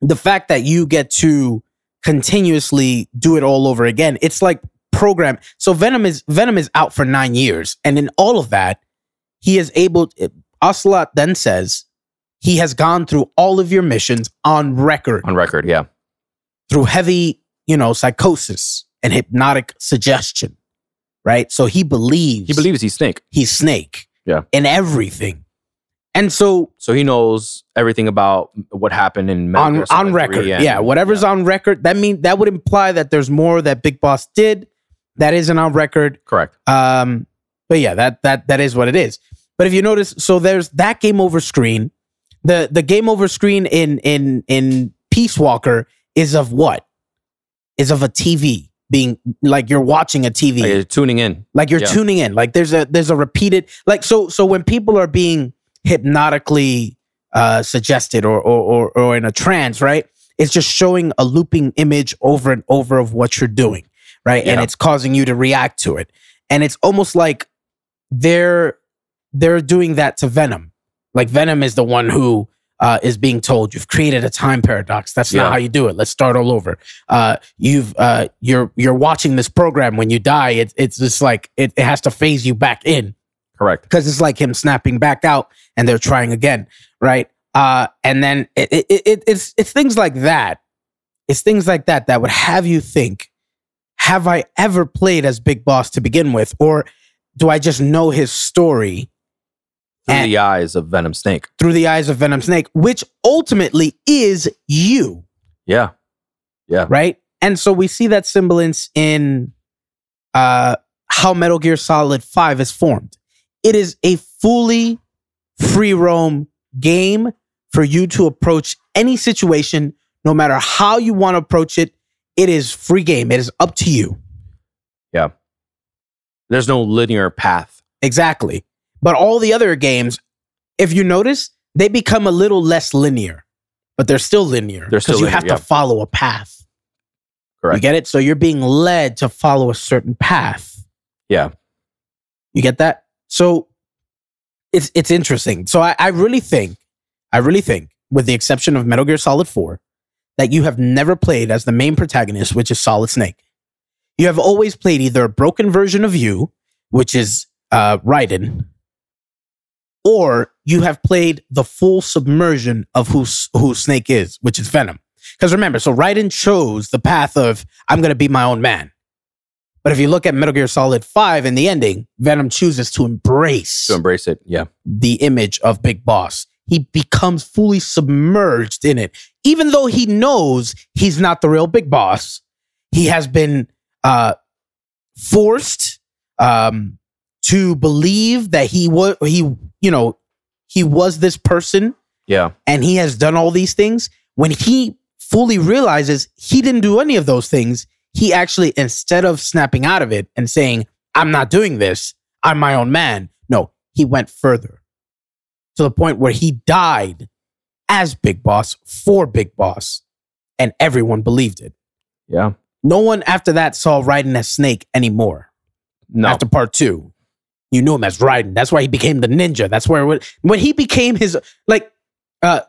[0.01, 1.63] the fact that you get to
[2.05, 4.19] continuously do it all over again.
[4.21, 4.61] It's like
[4.93, 5.39] program.
[5.59, 8.81] So Venom is Venom is out for nine years, and in all of that,
[9.41, 10.11] he is able.
[10.63, 11.87] Ocelot then says
[12.41, 15.85] he has gone through all of your missions on record On record, yeah.
[16.69, 20.57] through heavy, you know, psychosis and hypnotic suggestion,
[21.25, 21.53] right?
[21.53, 23.21] So he believes He believes he's Snake.
[23.31, 24.41] he's Snake, Yeah.
[24.51, 25.45] in everything,
[26.15, 30.63] and so So he knows everything about what happened in Metal on on record, and-
[30.65, 31.85] yeah, whatever's on record.
[31.85, 34.67] That mean that would imply that there's more that Big Boss did
[35.17, 36.19] that isn't on record.
[36.25, 36.57] Correct.
[36.67, 37.27] Um,
[37.69, 39.21] but yeah, that that that is what it is.
[39.59, 41.91] But if you notice, so there's that game over screen.
[42.43, 46.87] The the game over screen in in in Peace Walker is of what?
[47.79, 51.47] Is of a TV being like you're watching a TV, Like, you're tuning in.
[51.55, 51.87] like you're yeah.
[51.87, 52.35] tuning in.
[52.35, 55.53] Like there's a there's a repeated like so so when people are being
[55.85, 56.97] hypnotically
[57.33, 60.07] uh suggested or or or, or in a trance, right?
[60.39, 63.87] It's just showing a looping image over and over of what you're doing,
[64.27, 64.45] right?
[64.47, 66.11] And it's causing you to react to it.
[66.51, 67.47] And it's almost like
[68.11, 68.79] they're
[69.33, 70.73] they're doing that to Venom.
[71.15, 72.49] Like Venom is the one who
[72.81, 75.13] uh, is being told you've created a time paradox.
[75.13, 75.51] That's not Yeah.
[75.51, 75.97] how you do it.
[75.97, 76.79] Let's start all over.
[77.09, 79.97] Uh, you've uh, you're you're watching this program.
[79.97, 83.15] When you die, it's it's just like it, it has to phase you back in
[83.59, 83.85] Correct.
[83.85, 86.67] because it's like him snapping back out and they're trying again,
[87.01, 87.31] right?
[87.55, 90.61] Uh, and then it, it, it, it's it's things like that.
[91.29, 93.31] It's things like that that would have you think:
[93.99, 96.85] Have I ever played as Big Boss to begin with, or
[97.37, 99.09] do I just know his story
[100.07, 101.49] Through And- the eyes of Venom Snake.
[101.59, 105.25] through the eyes of Venom Snake, which ultimately is you,
[105.67, 105.91] Yeah.
[106.69, 106.87] Yeah.
[106.89, 107.19] Right?
[107.41, 109.53] And so we see that semblance in
[110.35, 110.77] uh,
[111.09, 113.17] how Metal Gear Solid 5 is formed.
[113.63, 114.99] It is a fully
[115.59, 116.49] free roam
[116.81, 117.31] game
[117.73, 121.95] for you to approach any situation, no matter how you want to approach it.
[122.37, 123.31] It is free game.
[123.31, 124.19] It is up to you.
[125.13, 125.29] Yeah.
[126.51, 127.83] There's no linear path.
[128.03, 128.65] Exactly.
[129.05, 130.19] But all the other games,
[130.79, 133.45] if you notice, they become a little less linear,
[133.99, 134.89] but they're still linear.
[134.91, 135.57] They're still you have yeah.
[135.57, 136.65] to follow a path.
[137.61, 137.77] Correct.
[137.77, 138.07] You get it?
[138.07, 140.87] So you're being led to follow a certain path.
[141.29, 141.51] Yeah.
[142.55, 143.05] You get that?
[143.29, 143.69] So
[144.73, 145.67] it's it's interesting.
[145.67, 146.79] So I, I really think,
[147.31, 149.81] I really think, with the exception of Metal Gear Solid 4,
[150.39, 153.37] that you have never played as the main protagonist, which is Solid Snake.
[154.17, 156.53] You have always played either a broken version of you,
[156.89, 158.65] which is uh Raiden,
[160.05, 164.99] or you have played the full submersion of who who Snake is, which is Venom.
[165.39, 168.93] Because remember, so Raiden chose the path of I'm gonna be my own man.
[169.83, 173.05] But if you look at Metal Gear Solid 5 in the ending, Venom chooses to
[173.05, 174.41] embrace To embrace it.
[174.47, 174.65] Yeah.
[174.87, 176.47] the image of Big Boss.
[176.67, 179.15] He becomes fully submerged in it.
[179.45, 182.41] Even though he knows he's not the real Big Boss,
[182.93, 183.69] he has been
[184.05, 184.35] uh,
[185.19, 185.99] forced
[186.39, 186.99] um,
[187.49, 189.39] to believe that he was he
[189.81, 190.19] you know
[190.67, 191.95] he was this person
[192.27, 192.53] Yeah.
[192.67, 194.11] and he has done all these things.
[194.35, 199.41] When he fully realizes he didn't do any of those things, he actually, instead of
[199.41, 203.71] snapping out of it and saying, I'm not doing this, I'm my own man, no,
[203.93, 204.83] he went further
[205.77, 207.29] to the point where he died
[207.89, 210.03] as Big Boss for Big Boss,
[210.59, 211.73] and everyone believed it.
[212.29, 212.53] Yeah.
[212.83, 215.53] No one after that saw Raiden as Snake anymore
[216.09, 216.29] No.
[216.29, 217.13] after part two.
[217.71, 218.55] You knew him as Raiden.
[218.55, 219.69] That's why he became the ninja.
[219.69, 221.91] That's where when, when he became his like.
[222.43, 222.61] Uh,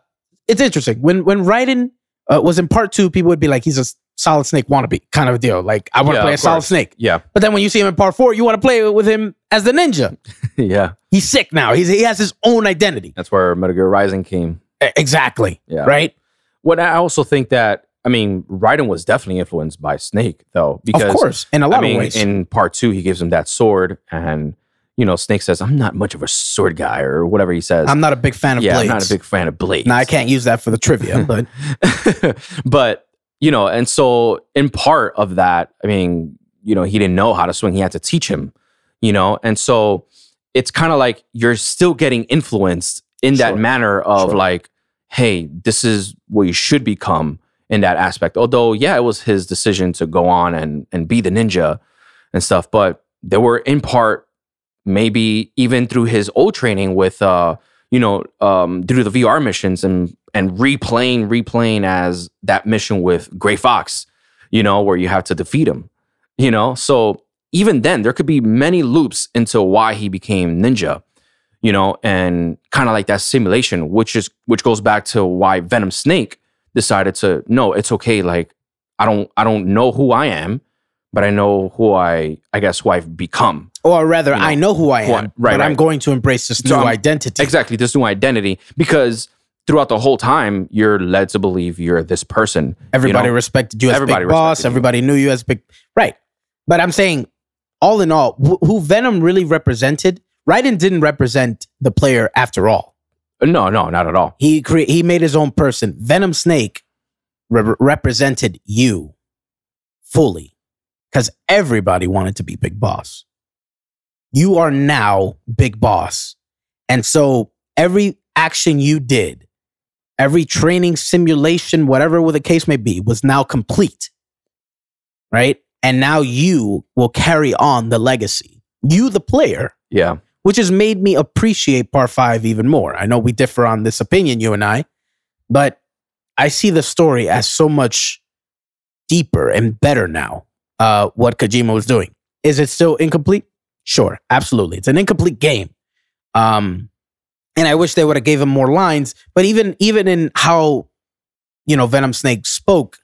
[0.48, 1.92] it's interesting when when Raiden
[2.32, 3.10] uh, was in part two.
[3.10, 3.86] People would be like, he's a
[4.18, 5.62] Solid Snake wannabe kind of deal.
[5.62, 6.62] Like I want to Yeah, play a Solid.
[6.62, 6.94] Snake.
[6.98, 7.20] yeah.
[7.34, 9.36] But then when you see him in part four, you want to play with him
[9.52, 10.18] as the ninja.
[10.58, 10.94] yeah.
[11.12, 11.74] He's sick now.
[11.74, 13.14] He's he has his own identity.
[13.16, 14.62] That's where Metal Gear Rising came.
[14.96, 15.62] Exactly.
[15.68, 15.86] Yeah.
[15.86, 16.16] Right.
[16.62, 21.02] What I also think that I mean, Raiden was definitely influenced by Snake, though, because
[21.02, 22.16] of course, in a lot I mean, of ways.
[22.16, 24.56] in part two, he gives him that sword, and
[24.98, 27.90] you know, Snake says, "I'm not much of a sword guy," or whatever he says.
[27.90, 28.90] I'm not a big fan of yeah, blades.
[28.90, 29.88] I'm not a big fan of blades.
[29.88, 31.46] Now I can't use that for the trivia, but
[32.66, 33.08] but
[33.40, 37.34] you know, and so in part of that, I mean, you know, he didn't know
[37.34, 37.74] how to swing.
[37.74, 38.54] He had to teach him,
[39.02, 40.06] you know, and so
[40.54, 43.58] it's kind of like you're still getting influenced in that Sure.
[43.58, 44.38] manner of Sure.
[44.38, 44.70] like,
[45.10, 48.38] hey, this is what you should become in that aspect.
[48.38, 51.80] Although, yeah, it was his decision to go on and and be the ninja
[52.34, 54.25] and stuff, but there were in part
[54.86, 57.56] maybe even through his old training with uh
[57.92, 63.38] you know um through the VR missions and and replaying replaying as that mission with
[63.38, 64.06] Gray Fox
[64.52, 65.90] you know where you have to defeat him
[66.38, 66.76] you know?
[66.76, 71.02] So even then there could be many loops into why he became ninja
[71.62, 75.62] you know and kind of like that simulation which is which goes back to why
[75.62, 76.40] Venom Snake
[76.76, 78.54] decided to no it's okay like
[79.00, 80.62] I don't I don't know who I am
[81.14, 84.56] but I know who I I guess who I've become or rather, You know, I
[84.56, 86.82] know who I who I- am, right, but I'm going to embrace this So new
[86.82, 87.42] I'm- identity.
[87.42, 89.30] exactly this new identity because
[89.68, 93.36] throughout the whole time you're led to believe you're this person Everybody you know?
[93.36, 94.58] respected you as Everybody big boss.
[94.58, 94.70] respected you.
[94.72, 95.62] Everybody knew you as big.
[95.96, 96.16] Right.
[96.68, 97.28] But I'm saying,
[97.82, 102.96] all in all, wh- who Venom really represented, Raiden didn't represent the player after all.
[103.42, 105.96] Uh, no no not at all He cre- he made his own person.
[106.00, 106.84] Venom Snake
[107.50, 109.14] re- represented you
[110.04, 110.56] fully
[111.12, 113.26] because everybody wanted to be Big Boss.
[114.36, 116.36] You are now Big Boss.
[116.88, 119.48] And so every action you did,
[120.20, 124.12] every training simulation, whatever the case may be, was now complete.
[125.32, 125.58] Right?
[125.82, 128.62] And now you will carry on the legacy.
[128.84, 132.96] You, the player, yeah which has made me appreciate Part 5 even more.
[132.96, 134.86] I know we differ on this opinion, you and I,
[135.50, 135.82] but
[136.38, 138.22] I see the story as so much
[139.10, 140.46] deeper and better now,
[140.78, 142.14] uh, what Kojima was doing.
[142.44, 143.46] Is it still incomplete?
[143.86, 144.78] Sure, absolutely.
[144.78, 145.70] It's an incomplete game.
[146.34, 146.90] Um,
[147.56, 150.90] and I wish they would have gave him more lines, but even even in how
[151.66, 152.98] you know Venom Snake spoke,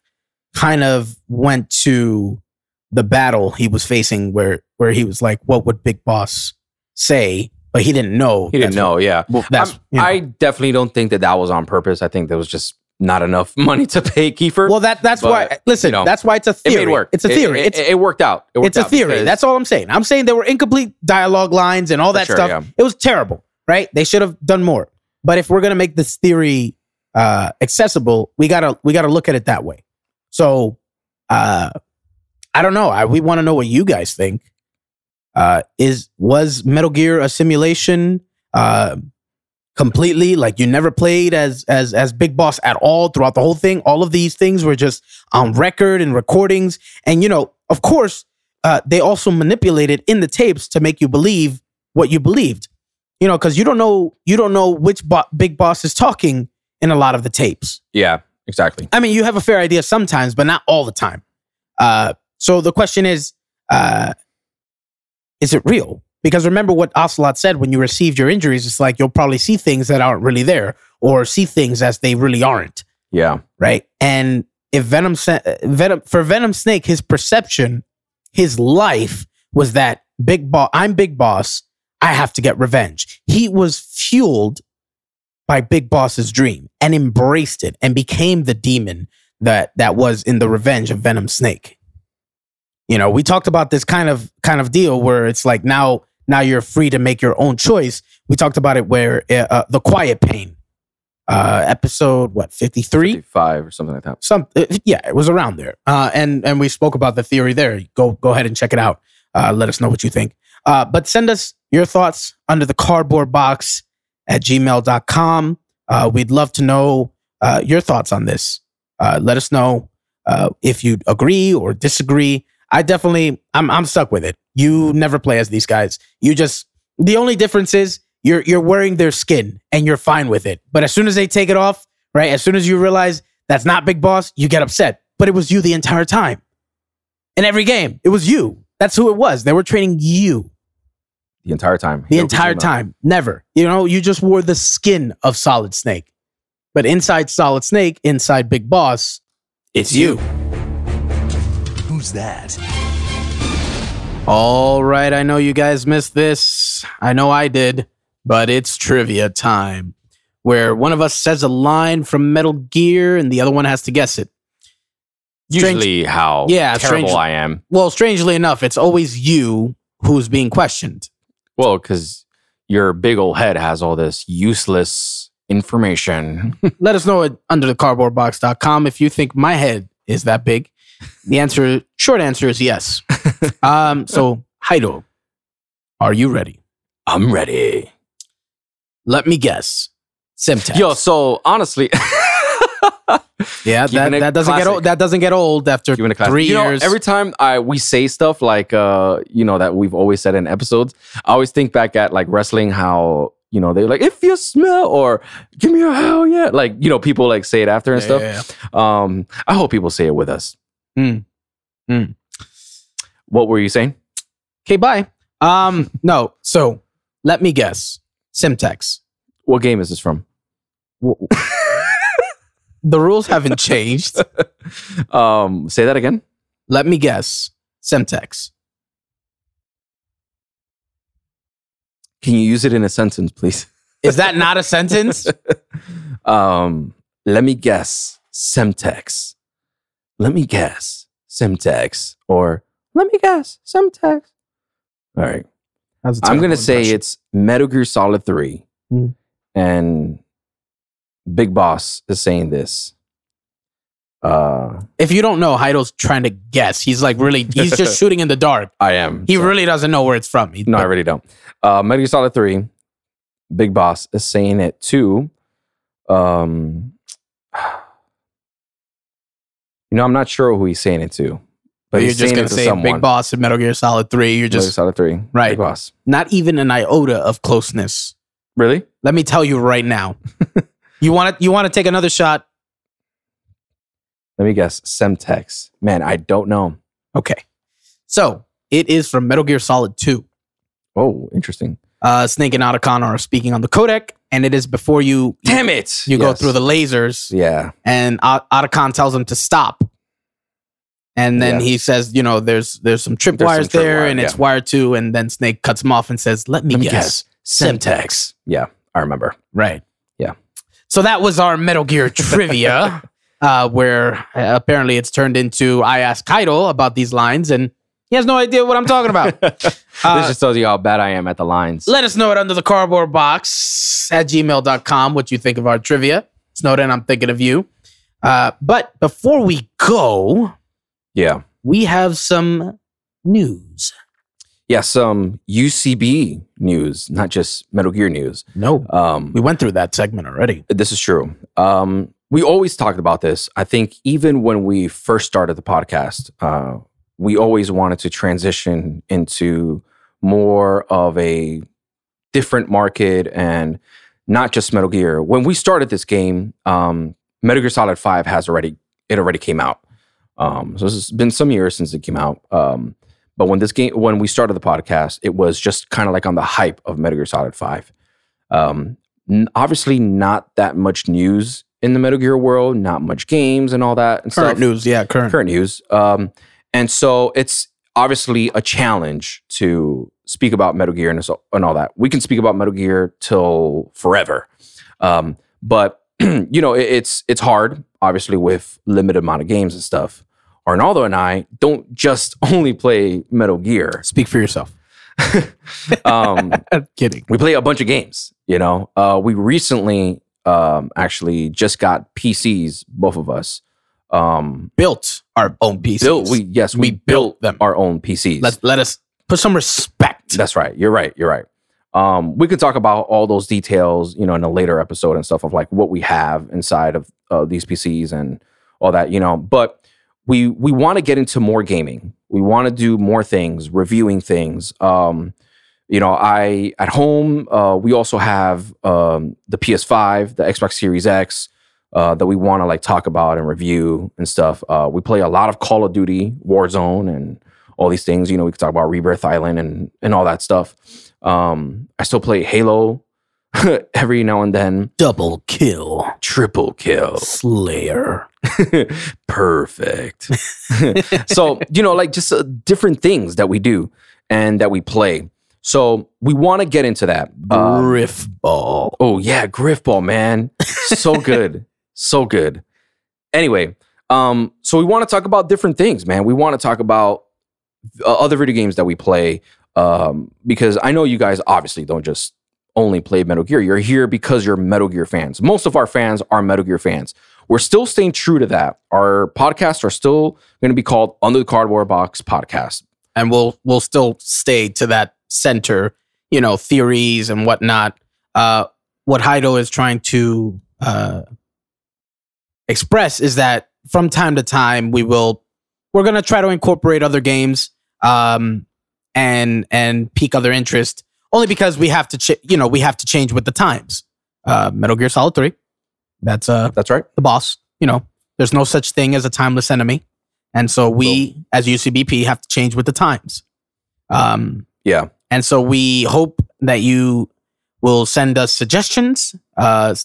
[0.53, 2.41] kind of went to
[2.91, 6.53] the battle he was facing where where he was like, What would Big Boss
[6.95, 7.51] say?
[7.71, 8.49] But he didn't know.
[8.51, 10.05] he didn't know yeah well, that's I'm- you know.
[10.05, 13.21] i definitely don't think that that was on purpose i think that was just not
[13.21, 16.35] enough money to pay kiefer well that that's but, why listen, you know, that's why
[16.37, 16.85] it's a it theory.
[16.85, 17.61] made work It's a theory.
[17.61, 19.23] it, it, it worked out it worked it's a out theory.
[19.23, 19.89] That's all I'm saying.
[19.89, 22.49] I'm saying there were incomplete dialogue lines and all that sure, stuff.
[22.49, 22.63] yeah.
[22.77, 23.89] It was terrible, right?
[23.93, 24.89] They should have done more.
[25.23, 26.75] But if we're gonna make this theory
[27.13, 29.83] uh, accessible, we gotta we gotta look at it that way.
[30.29, 30.77] So
[31.29, 31.71] uh,
[32.53, 32.89] I don't know.
[32.89, 34.41] I, we want to know what you guys think.
[35.35, 38.21] Uh, is was Metal Gear a simulation?
[39.75, 40.35] Completely.
[40.35, 43.79] Like you never played as as as big boss at all throughout the whole thing.
[43.81, 46.77] All of these things were just on record and recordings.
[47.05, 48.25] And you know of course
[48.63, 51.61] uh, they also manipulated in the tapes to make you believe
[51.93, 52.67] what you believed.
[53.19, 56.49] You know because you don't know you don't know which bo- big boss is talking
[56.81, 57.81] in a lot of the tapes.
[57.93, 58.87] Yeah exactly.
[58.91, 61.23] I mean, you have a fair idea sometimes, but not all the time.
[61.79, 63.33] Uh, so the question is,
[63.71, 64.13] uh,
[65.39, 66.03] is it real?
[66.23, 69.57] Because remember what Ocelot said when you received your injuries, it's like you'll probably see
[69.57, 73.85] things that aren't really there or see things as they really aren't, yeah right?
[73.99, 75.15] And if Venom,
[75.63, 77.83] Venom for Venom Snake, his perception,
[78.31, 80.69] his life was that big boss.
[80.73, 81.63] I'm big boss.
[82.01, 83.21] I have to get revenge.
[83.27, 84.59] He was fueled
[85.47, 89.07] by Big Boss's dream and embraced it and became the demon
[89.41, 91.77] that that was in the revenge of Venom Snake.
[92.87, 96.03] You know, we talked about this kind of kind of deal where it's like now
[96.27, 98.01] now you're free to make your own choice.
[98.27, 100.55] We talked about it where uh, uh, the quiet pain
[101.27, 104.23] uh episode what 53 five or something like that.
[104.23, 105.75] Some uh, yeah it was around there.
[105.85, 107.79] Uh and and we spoke about the theory there.
[107.95, 108.99] Go go ahead and check it out.
[109.35, 110.35] Uh let us know what you think.
[110.65, 113.83] Uh but send us your thoughts under the cardboard box
[114.27, 115.57] at gmail.com
[115.87, 118.59] uh we'd love to know uh your thoughts on this.
[118.99, 119.89] Uh let us know
[120.25, 124.35] uh if you agree or disagree i definitely i'm i'm stuck with it.
[124.55, 125.99] You never play as these guys.
[126.19, 130.45] You just the only difference is you're you're wearing their skin and you're fine with
[130.45, 130.61] it.
[130.71, 133.65] But as soon as they take it off right as soon as you realize that's
[133.65, 135.01] not big boss you get upset.
[135.17, 136.41] But it was you the entire time.
[137.37, 138.63] In every game it was you.
[138.79, 139.43] That's who it was.
[139.43, 140.49] They were training you.
[141.43, 142.05] The entire time.
[142.09, 142.59] The Hideo entire Kojima.
[142.59, 142.95] time.
[143.03, 143.43] Never.
[143.55, 146.11] You know you just wore the skin of solid snake.
[146.73, 149.21] But inside solid snake inside big boss
[149.73, 150.19] it's you
[152.01, 152.57] Who's that?
[154.27, 157.85] all right i know you guys missed this i know i did
[158.25, 159.93] but it's trivia time
[160.41, 163.83] where one of us says a line from metal gear and the other one has
[163.83, 164.29] to guess it
[165.51, 167.61] Strange- usually how Yeah, terrible strange- I am.
[167.69, 171.07] Well, strangely enough, it's always you who's being questioned.
[171.57, 172.25] Well, because
[172.67, 176.57] your big old head has all this useless information.
[176.79, 180.69] Let us know at underthecardboardbox.com if you think my head is that big.
[181.27, 183.01] The answer, short answer is yes.
[183.63, 185.03] um, so, Heido,
[185.99, 186.59] are you ready?
[187.07, 187.91] I'm ready.
[189.05, 189.89] Let me guess.
[190.37, 190.77] Semtex.
[190.77, 191.89] Yo, so honestly,
[193.65, 194.83] yeah, that, that doesn't get old.
[194.83, 196.31] That doesn't get old after Keeping it classic.
[196.31, 196.83] three you know, years.
[196.83, 200.47] every time I we say stuff like uh, you know, that we've always said in
[200.47, 200.93] episodes,
[201.25, 204.87] I always think back at like wrestling how you know they're like if you smell
[204.87, 205.21] or
[205.59, 208.05] give me a hell yeah like you know people like say it after and Yeah,
[208.07, 209.01] stuff yeah, yeah.
[209.03, 210.55] um i hope people say it with us
[210.97, 211.25] Mm.
[211.89, 212.15] Mm.
[213.27, 213.95] what were you saying
[214.67, 215.07] Okay, bye.
[215.41, 216.33] Um, no.
[216.43, 216.81] So
[217.23, 217.99] let me guess.
[218.33, 218.99] Semtex.
[219.45, 220.25] what game is this from
[222.83, 224.17] The rules haven't changed.
[225.11, 226.21] um say that again
[226.67, 227.49] Let me guess.
[227.83, 228.51] Semtex.
[232.21, 233.65] can you use it in a sentence please
[234.03, 235.25] Is that not a sentence?
[236.25, 236.93] um
[237.25, 239.35] let me guess semtex
[240.21, 242.63] let me guess semtex or
[242.93, 244.21] let me guess semtex
[245.17, 245.45] all right
[246.03, 249.07] That's a I'm gonna say it's Metal Gear Solid Three, Hmm.
[249.55, 250.19] and
[251.33, 252.93] Big Boss is saying this.
[254.23, 256.81] Uh, If you don't know, Heido's trying to guess.
[256.81, 258.71] He's like really, he's just shooting in the dark.
[258.79, 259.25] I am.
[259.27, 260.53] He So- really doesn't know where it's from.
[260.53, 261.23] He- no, I really don't.
[261.63, 262.67] Uh, Metal Gear Solid Three,
[263.55, 265.29] Big Boss is saying it too.
[266.09, 266.93] Um,
[269.91, 271.39] you know, I'm not sure who he's saying it to,
[271.91, 272.93] but you're he's just gonna it to say someone.
[272.93, 274.35] Big Boss and Metal Gear Solid Three.
[274.37, 275.49] You're Metal Gear just Solid Three, Right.
[275.51, 275.91] Big Boss.
[276.05, 278.15] not even an iota of closeness.
[278.57, 278.83] Really?
[279.03, 280.15] Let me tell you right now.
[281.01, 282.47] you want to you want to take another shot?
[284.37, 284.81] Let me guess.
[284.81, 285.69] Semtex.
[285.81, 286.77] Man, I don't know.
[287.15, 287.35] Okay.
[288.07, 290.25] So it is from Metal Gear Solid Two.
[290.95, 291.77] Oh, interesting.
[292.01, 295.69] Uh, Snake and Otacon are speaking on the codec, and it is before you Damn
[295.69, 296.07] it!
[296.07, 296.39] you go Yes.
[296.39, 297.71] through the lasers, Yeah.
[297.85, 299.83] and O- Otacon tells him to stop.
[301.17, 301.63] And then Yes.
[301.63, 304.19] he says, you know, there's there's some trip There's some wires trip there, wire, and
[304.19, 304.39] it's yeah.
[304.39, 307.25] wired to, and then Snake cuts him off and says, "Let me, Let me guess,
[307.45, 309.35] Semtex." Yeah, I remember.
[309.53, 309.83] Right.
[310.17, 310.33] Yeah.
[310.87, 313.03] So that was our Metal Gear trivia,
[313.41, 317.71] uh, where uh, apparently it's turned into I asked Heido about these lines, and
[318.11, 319.33] he has no idea what I'm talking about.
[320.03, 321.87] Uh, this just tells you how bad I am at the lines.
[321.87, 325.77] Let us know it under the cardboard box at gmail.com what you think of our
[325.77, 326.27] trivia.
[326.55, 327.67] Snowden, I'm thinking of you.
[328.23, 330.53] Uh, but before we go,
[331.13, 331.43] yeah.
[331.61, 332.79] we have some
[333.23, 333.93] news.
[334.69, 338.43] Yeah, some UCB news, not just Metal Gear news.
[338.55, 340.65] No, Um, we went through that segment already.
[340.67, 341.35] this is true.
[341.57, 343.49] Um, we always talked about this.
[343.55, 346.79] I think even when we first started the podcast, uh,
[347.21, 349.83] we always wanted to transition into
[350.23, 351.61] more of a
[352.33, 353.77] different market and
[354.27, 355.21] not just Metal Gear.
[355.21, 358.75] When we started this game, um, Metal Gear Solid Five has already
[359.07, 359.81] it already came out.
[360.37, 362.41] Um, so it's been some years since it came out.
[362.49, 362.95] Um,
[363.37, 366.25] but when this game, when we started the podcast, it was just kind of like
[366.25, 367.93] on the hype of Metal Gear Solid Five.
[368.49, 368.97] Um,
[369.29, 373.83] n- obviously, not that much news in the Metal Gear world, not much games and
[373.83, 375.31] all that and Current stuff news, yeah, current.
[375.31, 375.81] current news.
[375.91, 376.31] Um,
[376.73, 381.91] and so it's obviously a challenge to speak about Metal Gear and, and all that.
[381.97, 384.47] We can speak about Metal Gear till forever,
[384.99, 389.83] um, but you know it, it's it's hard, obviously, with limited amount of games and
[389.83, 390.23] stuff.
[390.67, 394.01] Arnaldo and I don't just only play Metal Gear.
[394.03, 394.73] Speak for yourself.
[396.05, 396.51] Um,
[396.97, 397.25] Kidding.
[397.29, 398.33] we play a bunch of games.
[398.47, 403.61] You know, uh, we recently um, actually just got PCs, both of us.
[404.11, 406.01] Um, Built our own PCs.
[406.01, 407.57] built we yes we, We built built them.
[407.61, 408.41] our own PCs.
[408.41, 408.97] let, let us
[409.27, 410.33] put some respect.
[410.37, 410.75] That's right.
[410.77, 411.13] You're right.
[411.15, 411.45] You're right.
[411.93, 415.25] Um, we could talk about all those details, you know, in a later episode and
[415.25, 418.41] stuff of like what we have inside of uh, these PCs and
[418.79, 419.35] all that, you know.
[419.37, 419.85] But
[420.25, 422.13] we we want to get into more gaming.
[422.29, 424.73] We want to do more things, reviewing things.
[424.79, 425.33] Um,
[425.89, 431.05] you know, I at home uh, we also have um, the PS5, the Xbox Series
[431.07, 431.49] X.
[431.93, 434.63] Uh, that we want to like talk about and review and stuff.
[434.69, 437.43] Uh, we play a lot of Call of Duty, Warzone, and
[437.77, 438.31] all these things.
[438.31, 440.75] You know, we could talk about Rebirth Island and and all that stuff.
[441.21, 443.03] Um, I still play Halo
[443.93, 444.91] every now and then.
[444.97, 446.07] Double kill.
[446.21, 447.17] Triple kill.
[447.17, 448.27] Slayer.
[449.27, 450.23] Perfect.
[451.29, 453.91] so, you know, like just uh, different things that we do
[454.29, 455.29] and that we play.
[455.63, 457.31] So, we want to get into that.
[457.51, 458.95] Um, Griff ball.
[458.99, 460.49] oh, yeah, Griffball, man.
[460.61, 461.65] So good.
[461.93, 462.63] So good.
[463.33, 463.75] Anyway,
[464.09, 466.25] Um, so we want to talk about different things, man.
[466.25, 467.23] We want to talk about
[468.05, 469.41] uh, other video games that we play
[469.77, 472.33] um, because I know you guys obviously don't just
[472.75, 473.61] only play Metal Gear.
[473.61, 475.41] You're here because you're Metal Gear fans.
[475.41, 477.13] Most of our fans are Metal Gear fans.
[477.47, 478.79] We're still staying true to that.
[478.91, 482.83] Our podcasts are still going to be called Under the Cardboard Box Podcast.
[483.15, 485.95] and we'll we'll still stay to that center,
[486.31, 487.97] you know, theories and whatnot.
[488.35, 488.65] Uh,
[489.05, 491.21] what Heido is trying to uh,
[492.71, 495.43] express is that from time to time we will
[495.93, 497.69] we're gonna try to incorporate other games
[498.03, 498.65] um,
[499.13, 501.03] and and pique other interest
[501.33, 504.03] only because we have to ch- you know we have to change with the times.
[504.45, 505.53] Uh, Metal Gear Solid Three,
[506.21, 507.03] that's uh That's right.
[507.15, 507.57] the boss.
[507.79, 508.05] You know,
[508.37, 510.03] there's no such thing as a timeless enemy.
[510.53, 513.43] And so we, as UCBP, have to change with the times.
[514.09, 515.05] Um, Yeah.
[515.29, 517.29] and so we hope that you
[517.81, 519.33] will send us suggestions.
[519.57, 519.95] Uh,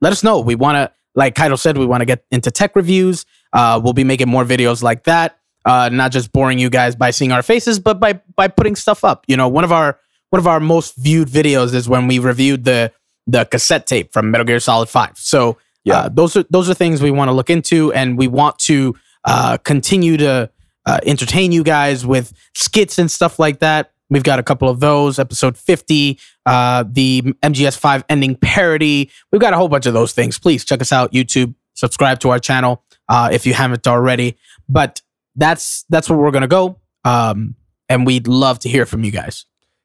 [0.00, 0.40] let us know.
[0.40, 3.24] We want to, like Heido said, we want to get into tech reviews.
[3.52, 5.38] Uh, we'll be making more videos like that.
[5.64, 9.02] Uh, not just boring you guys by seeing our faces, but by by putting stuff
[9.02, 9.24] up.
[9.26, 9.98] You know, one of our
[10.30, 12.92] one of our most viewed videos is when we reviewed the
[13.26, 15.18] the cassette tape from Metal Gear Solid Five.
[15.18, 15.98] So Yeah.
[16.02, 18.94] uh, those are those are things we want to look into, and we want to
[19.24, 20.50] uh, continue to
[20.86, 23.90] uh, entertain you guys with skits and stuff like that.
[24.08, 25.18] We've got a couple of those.
[25.18, 29.10] Episode fifty, uh, the MGS Five ending parody.
[29.32, 30.38] We've got a whole bunch of those things.
[30.38, 31.54] Please check us out YouTube.
[31.74, 34.36] Subscribe to our channel uh, if you haven't already.
[34.68, 35.02] But
[35.34, 37.56] that's that's where we're gonna go, um,
[37.88, 39.44] and we'd love to hear from you guys.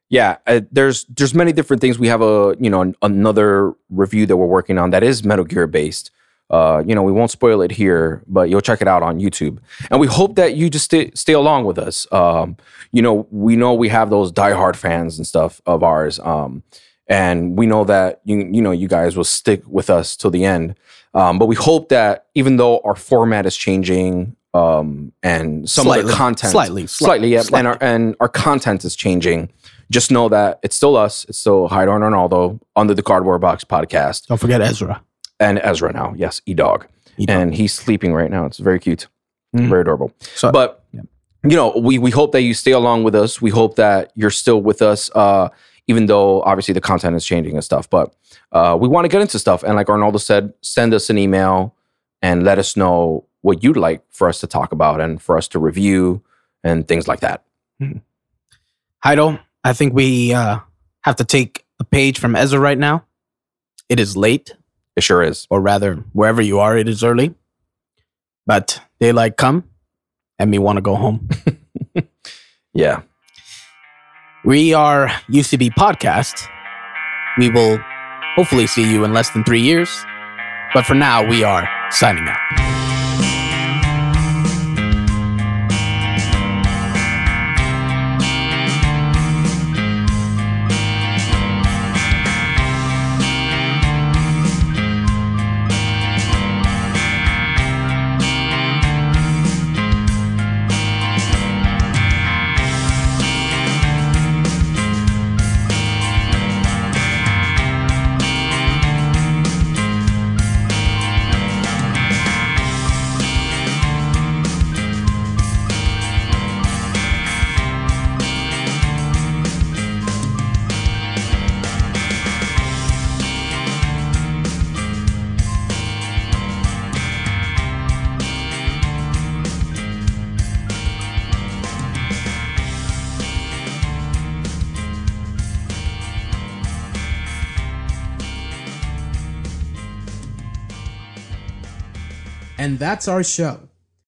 [0.10, 1.98] Yeah, uh, there's there's many different things.
[1.98, 5.46] We have a you know an, another review that we're working on that is Metal
[5.46, 6.12] Gear based.
[6.52, 9.58] Uh, you know, we won't spoil it here, but you'll check it out on YouTube.
[9.90, 12.06] And we hope that you just stay, stay along with us.
[12.12, 12.58] Um,
[12.92, 16.62] you know, we know we have those diehard fans and stuff of ours, um,
[17.08, 20.44] and we know that you you know you guys will stick with us till the
[20.46, 20.76] end.
[21.14, 26.06] Um, but we hope that even though our format is changing um, and some of
[26.06, 26.88] the content Slightly.
[26.88, 27.60] slightly, slightly, yeah, Slightly.
[27.60, 29.50] and our and our content is changing.
[29.90, 31.26] Just know that it's still us.
[31.30, 35.02] It's still Heido and Arnaldo under the Cardboard Box podcast Don't forget Ezra.
[35.42, 36.14] And Ezra now.
[36.16, 36.88] Yes, E Dog,
[37.18, 37.30] E-Dog.
[37.36, 38.46] and he's sleeping right now.
[38.46, 39.08] It's very cute,
[39.56, 39.68] Mhm.
[39.70, 40.14] very adorable.
[40.36, 41.02] So, But yeah.
[41.44, 43.42] you know, we we hope that you stay along with us.
[43.42, 45.50] We hope that you're still with us, uh,
[45.88, 47.90] even though obviously the content is changing and stuff.
[47.90, 48.14] But
[48.54, 51.76] uh, we want to get into stuff, and like Arnaldo said, send us an email
[52.22, 55.48] and let us know what you'd like for us to talk about and for us
[55.50, 56.22] to review
[56.64, 57.44] and things like that.
[59.04, 60.60] Heido, I think we uh,
[61.02, 63.04] have to take a page from Ezra right now.
[63.90, 64.54] It is late,
[64.96, 65.48] It sure is.
[65.50, 67.34] or rather, wherever you are, it is early.
[68.46, 69.64] But daylight come,
[70.38, 71.30] and me want to go home.
[72.74, 73.02] Yeah.
[74.46, 76.48] We are UCB Podcast.
[77.38, 77.80] We will
[78.36, 79.90] hopefully see you in less than three years.
[80.74, 82.81] But for now, we are signing out.
[142.92, 143.71] That's our show.